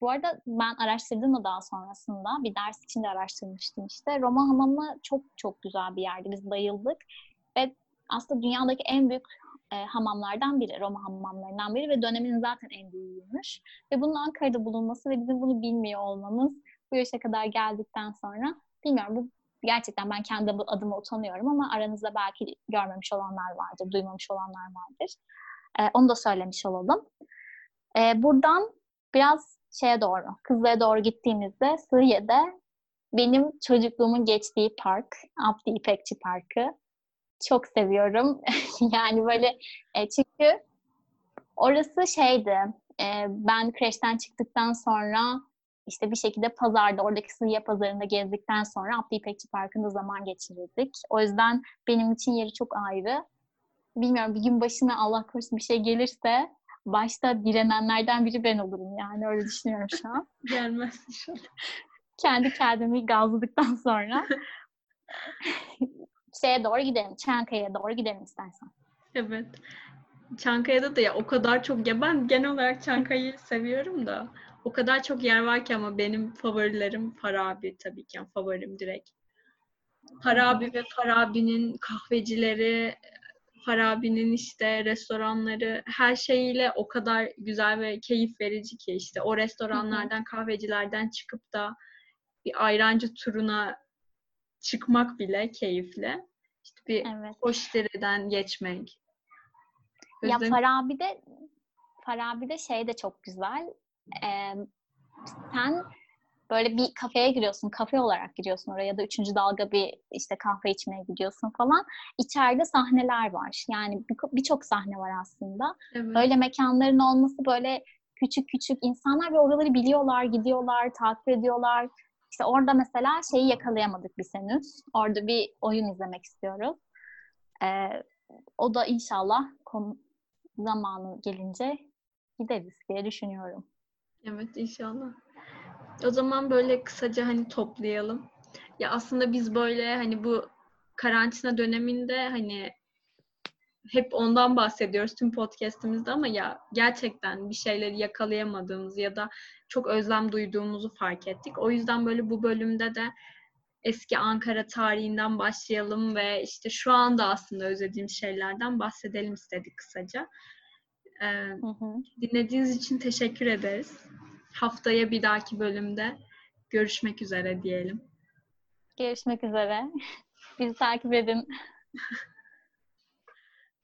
bu 0.00 0.10
arada 0.10 0.40
ben 0.46 0.74
araştırdım 0.74 1.36
da 1.36 1.44
daha 1.44 1.60
sonrasında 1.60 2.28
bir 2.44 2.54
ders 2.54 2.84
için 2.84 3.02
de 3.02 3.08
araştırmıştım 3.08 3.86
işte. 3.86 4.20
Roma 4.20 4.48
hamamı 4.48 4.96
çok 5.02 5.24
çok 5.36 5.62
güzel 5.62 5.96
bir 5.96 6.02
yerdi. 6.02 6.30
Biz 6.30 6.50
bayıldık 6.50 6.96
ve 7.56 7.74
aslında 8.08 8.42
dünyadaki 8.42 8.82
en 8.86 9.10
büyük 9.10 9.26
e, 9.72 9.84
hamamlardan 9.84 10.60
biri, 10.60 10.80
Roma 10.80 11.04
hamamlarından 11.04 11.74
biri 11.74 11.88
ve 11.88 12.02
döneminin 12.02 12.40
zaten 12.40 12.68
en 12.70 12.92
büyüğüymüş. 12.92 13.60
Ve 13.92 14.00
bunun 14.00 14.14
Ankara'da 14.14 14.64
bulunması 14.64 15.10
ve 15.10 15.20
bizim 15.20 15.40
bunu 15.40 15.62
bilmiyor 15.62 16.00
olmamız 16.00 16.52
bu 16.92 16.96
yaşa 16.96 17.18
kadar 17.18 17.44
geldikten 17.44 18.12
sonra 18.12 18.54
bilmiyorum 18.84 19.16
bu 19.16 19.30
gerçekten 19.62 20.10
ben 20.10 20.22
kendi 20.22 20.50
adıma 20.66 20.98
utanıyorum 20.98 21.48
ama 21.48 21.70
aranızda 21.70 22.14
belki 22.14 22.56
görmemiş 22.68 23.12
olanlar 23.12 23.50
vardır, 23.56 23.90
duymamış 23.90 24.30
olanlar 24.30 24.66
vardır. 24.74 25.14
E, 25.78 25.82
onu 25.94 26.08
da 26.08 26.14
söylemiş 26.14 26.66
olalım. 26.66 27.06
E, 27.98 28.22
buradan 28.22 28.72
biraz 29.16 29.58
şeye 29.80 30.00
doğru, 30.00 30.24
Kızılay'a 30.42 30.80
doğru 30.80 31.02
gittiğimizde 31.02 31.76
Suriye'de 31.90 32.38
benim 33.12 33.58
çocukluğumun 33.66 34.24
geçtiği 34.24 34.74
park, 34.78 35.16
Abdi 35.48 35.70
İpekçi 35.70 36.18
Parkı. 36.18 36.76
Çok 37.48 37.66
seviyorum. 37.66 38.40
yani 38.92 39.24
böyle 39.24 39.58
e, 39.94 40.08
çünkü 40.08 40.62
orası 41.56 42.06
şeydi, 42.06 42.56
e, 43.00 43.26
ben 43.28 43.72
kreşten 43.72 44.16
çıktıktan 44.16 44.72
sonra 44.72 45.20
işte 45.86 46.10
bir 46.10 46.16
şekilde 46.16 46.48
pazarda, 46.48 47.02
oradaki 47.02 47.36
Suriye 47.36 47.60
pazarında 47.60 48.04
gezdikten 48.04 48.62
sonra 48.62 48.98
Abdi 48.98 49.14
İpekçi 49.14 49.48
Parkı'nda 49.48 49.90
zaman 49.90 50.24
geçirirdik. 50.24 50.94
O 51.10 51.20
yüzden 51.20 51.62
benim 51.88 52.12
için 52.12 52.32
yeri 52.32 52.52
çok 52.52 52.76
ayrı. 52.76 53.24
Bilmiyorum 53.96 54.34
bir 54.34 54.42
gün 54.42 54.60
başına 54.60 54.98
Allah 54.98 55.26
korusun 55.26 55.58
bir 55.58 55.62
şey 55.62 55.78
gelirse 55.78 56.50
başta 56.86 57.44
direnenlerden 57.44 58.26
biri 58.26 58.44
ben 58.44 58.58
olurum 58.58 58.98
yani 58.98 59.26
öyle 59.26 59.44
düşünüyorum 59.44 59.86
şu 60.02 60.08
an. 60.08 60.28
Gelmez 60.48 61.04
inşallah. 61.08 61.38
Kendi 62.18 62.52
kendimi 62.52 63.06
gazladıktan 63.06 63.74
sonra 63.74 64.26
şeye 66.40 66.64
doğru 66.64 66.80
gidelim. 66.80 67.16
Çankaya'ya 67.16 67.74
doğru 67.74 67.92
gidelim 67.92 68.22
istersen. 68.22 68.70
Evet. 69.14 69.46
Çankaya'da 70.38 70.96
da 70.96 71.00
ya 71.00 71.14
o 71.14 71.26
kadar 71.26 71.62
çok 71.62 71.86
ya 71.86 72.00
ben 72.00 72.28
genel 72.28 72.50
olarak 72.50 72.82
Çankaya'yı 72.82 73.38
seviyorum 73.38 74.06
da 74.06 74.28
o 74.64 74.72
kadar 74.72 75.02
çok 75.02 75.24
yer 75.24 75.40
var 75.40 75.64
ki 75.64 75.76
ama 75.76 75.98
benim 75.98 76.34
favorilerim 76.34 77.14
Farabi 77.14 77.76
tabii 77.76 78.04
ki 78.04 78.16
yani 78.16 78.28
favorim 78.34 78.78
direkt. 78.78 79.10
Farabi 80.22 80.74
ve 80.74 80.82
Farabi'nin 80.96 81.76
kahvecileri, 81.80 82.94
Farabi'nin 83.66 84.32
işte 84.32 84.84
restoranları 84.84 85.82
her 85.86 86.16
şeyiyle 86.16 86.72
o 86.76 86.88
kadar 86.88 87.28
güzel 87.38 87.80
ve 87.80 88.00
keyif 88.00 88.40
verici 88.40 88.76
ki 88.76 88.92
işte 88.92 89.22
o 89.22 89.36
restoranlardan, 89.36 90.24
kahvecilerden 90.24 91.10
çıkıp 91.10 91.52
da 91.52 91.76
bir 92.44 92.66
ayrancı 92.66 93.14
turuna 93.14 93.78
çıkmak 94.60 95.18
bile 95.18 95.50
keyifli. 95.50 96.24
İşte 96.64 96.80
bir 96.88 97.06
evet. 97.06 97.36
hoş 97.40 97.74
dereden 97.74 98.28
geçmek. 98.28 99.00
Gözlerim... 100.22 100.42
Ya 100.42 100.50
Farabi'de 100.50 101.22
Farabi'de 102.04 102.58
şey 102.58 102.86
de 102.86 102.96
çok 102.96 103.22
güzel. 103.22 103.74
Ee, 104.24 104.54
sen 105.54 105.82
böyle 106.50 106.76
bir 106.76 106.94
kafeye 107.00 107.30
giriyorsun, 107.30 107.70
kafe 107.70 108.00
olarak 108.00 108.36
giriyorsun 108.36 108.72
oraya 108.72 108.86
ya 108.86 108.96
da 108.96 109.04
üçüncü 109.04 109.34
dalga 109.34 109.72
bir 109.72 109.94
işte 110.12 110.36
kahve 110.38 110.70
içmeye 110.70 111.02
gidiyorsun 111.08 111.52
falan. 111.58 111.84
İçeride 112.18 112.64
sahneler 112.64 113.30
var. 113.32 113.64
Yani 113.70 114.04
birçok 114.32 114.60
bir 114.60 114.66
sahne 114.66 114.96
var 114.96 115.10
aslında. 115.20 115.76
Evet. 115.94 116.14
Böyle 116.14 116.36
mekanların 116.36 116.98
olması 116.98 117.44
böyle 117.46 117.84
küçük 118.14 118.48
küçük 118.48 118.78
insanlar 118.82 119.32
ve 119.32 119.40
oraları 119.40 119.74
biliyorlar, 119.74 120.24
gidiyorlar, 120.24 120.94
takip 120.94 121.28
ediyorlar. 121.28 121.88
İşte 122.30 122.44
orada 122.44 122.74
mesela 122.74 123.20
şeyi 123.30 123.48
yakalayamadık 123.48 124.18
biz 124.18 124.34
henüz. 124.34 124.80
Orada 124.94 125.26
bir 125.26 125.50
oyun 125.60 125.92
izlemek 125.92 126.24
istiyoruz. 126.24 126.76
Ee, 127.62 128.02
o 128.58 128.74
da 128.74 128.86
inşallah 128.86 129.44
konu, 129.64 129.98
zamanı 130.58 131.20
gelince 131.22 131.78
gideriz 132.38 132.74
diye 132.88 133.04
düşünüyorum. 133.04 133.66
Evet 134.24 134.56
inşallah. 134.56 135.25
O 136.04 136.10
zaman 136.10 136.50
böyle 136.50 136.84
kısaca 136.84 137.26
hani 137.26 137.48
toplayalım. 137.48 138.26
Ya 138.78 138.90
aslında 138.90 139.32
biz 139.32 139.54
böyle 139.54 139.96
hani 139.96 140.24
bu 140.24 140.48
karantina 140.96 141.58
döneminde 141.58 142.28
hani 142.28 142.72
hep 143.92 144.14
ondan 144.14 144.56
bahsediyoruz 144.56 145.14
tüm 145.14 145.32
podcast'imizde 145.32 146.10
ama 146.10 146.26
ya 146.26 146.58
gerçekten 146.72 147.50
bir 147.50 147.54
şeyleri 147.54 147.98
yakalayamadığımız 147.98 148.98
ya 148.98 149.16
da 149.16 149.28
çok 149.68 149.86
özlem 149.86 150.32
duyduğumuzu 150.32 150.94
fark 150.94 151.28
ettik. 151.28 151.58
O 151.58 151.70
yüzden 151.70 152.06
böyle 152.06 152.30
bu 152.30 152.42
bölümde 152.42 152.94
de 152.94 153.12
eski 153.82 154.18
Ankara 154.18 154.66
tarihinden 154.66 155.38
başlayalım 155.38 156.14
ve 156.16 156.42
işte 156.42 156.70
şu 156.70 156.92
anda 156.92 157.28
aslında 157.28 157.64
özlediğim 157.64 158.08
şeylerden 158.08 158.78
bahsedelim 158.78 159.34
istedik 159.34 159.76
kısaca. 159.76 160.28
Ee, 161.20 161.26
hı 161.26 161.66
hı. 161.78 161.94
Dinlediğiniz 162.20 162.76
için 162.76 162.98
teşekkür 162.98 163.46
ederiz. 163.46 163.98
Haftaya 164.60 165.10
bir 165.10 165.22
dahaki 165.22 165.58
bölümde 165.58 166.16
görüşmek 166.70 167.22
üzere 167.22 167.62
diyelim. 167.62 168.00
Görüşmek 168.98 169.44
üzere. 169.44 169.82
Bizi 170.58 170.74
takip 170.74 171.14
edin. 171.14 171.48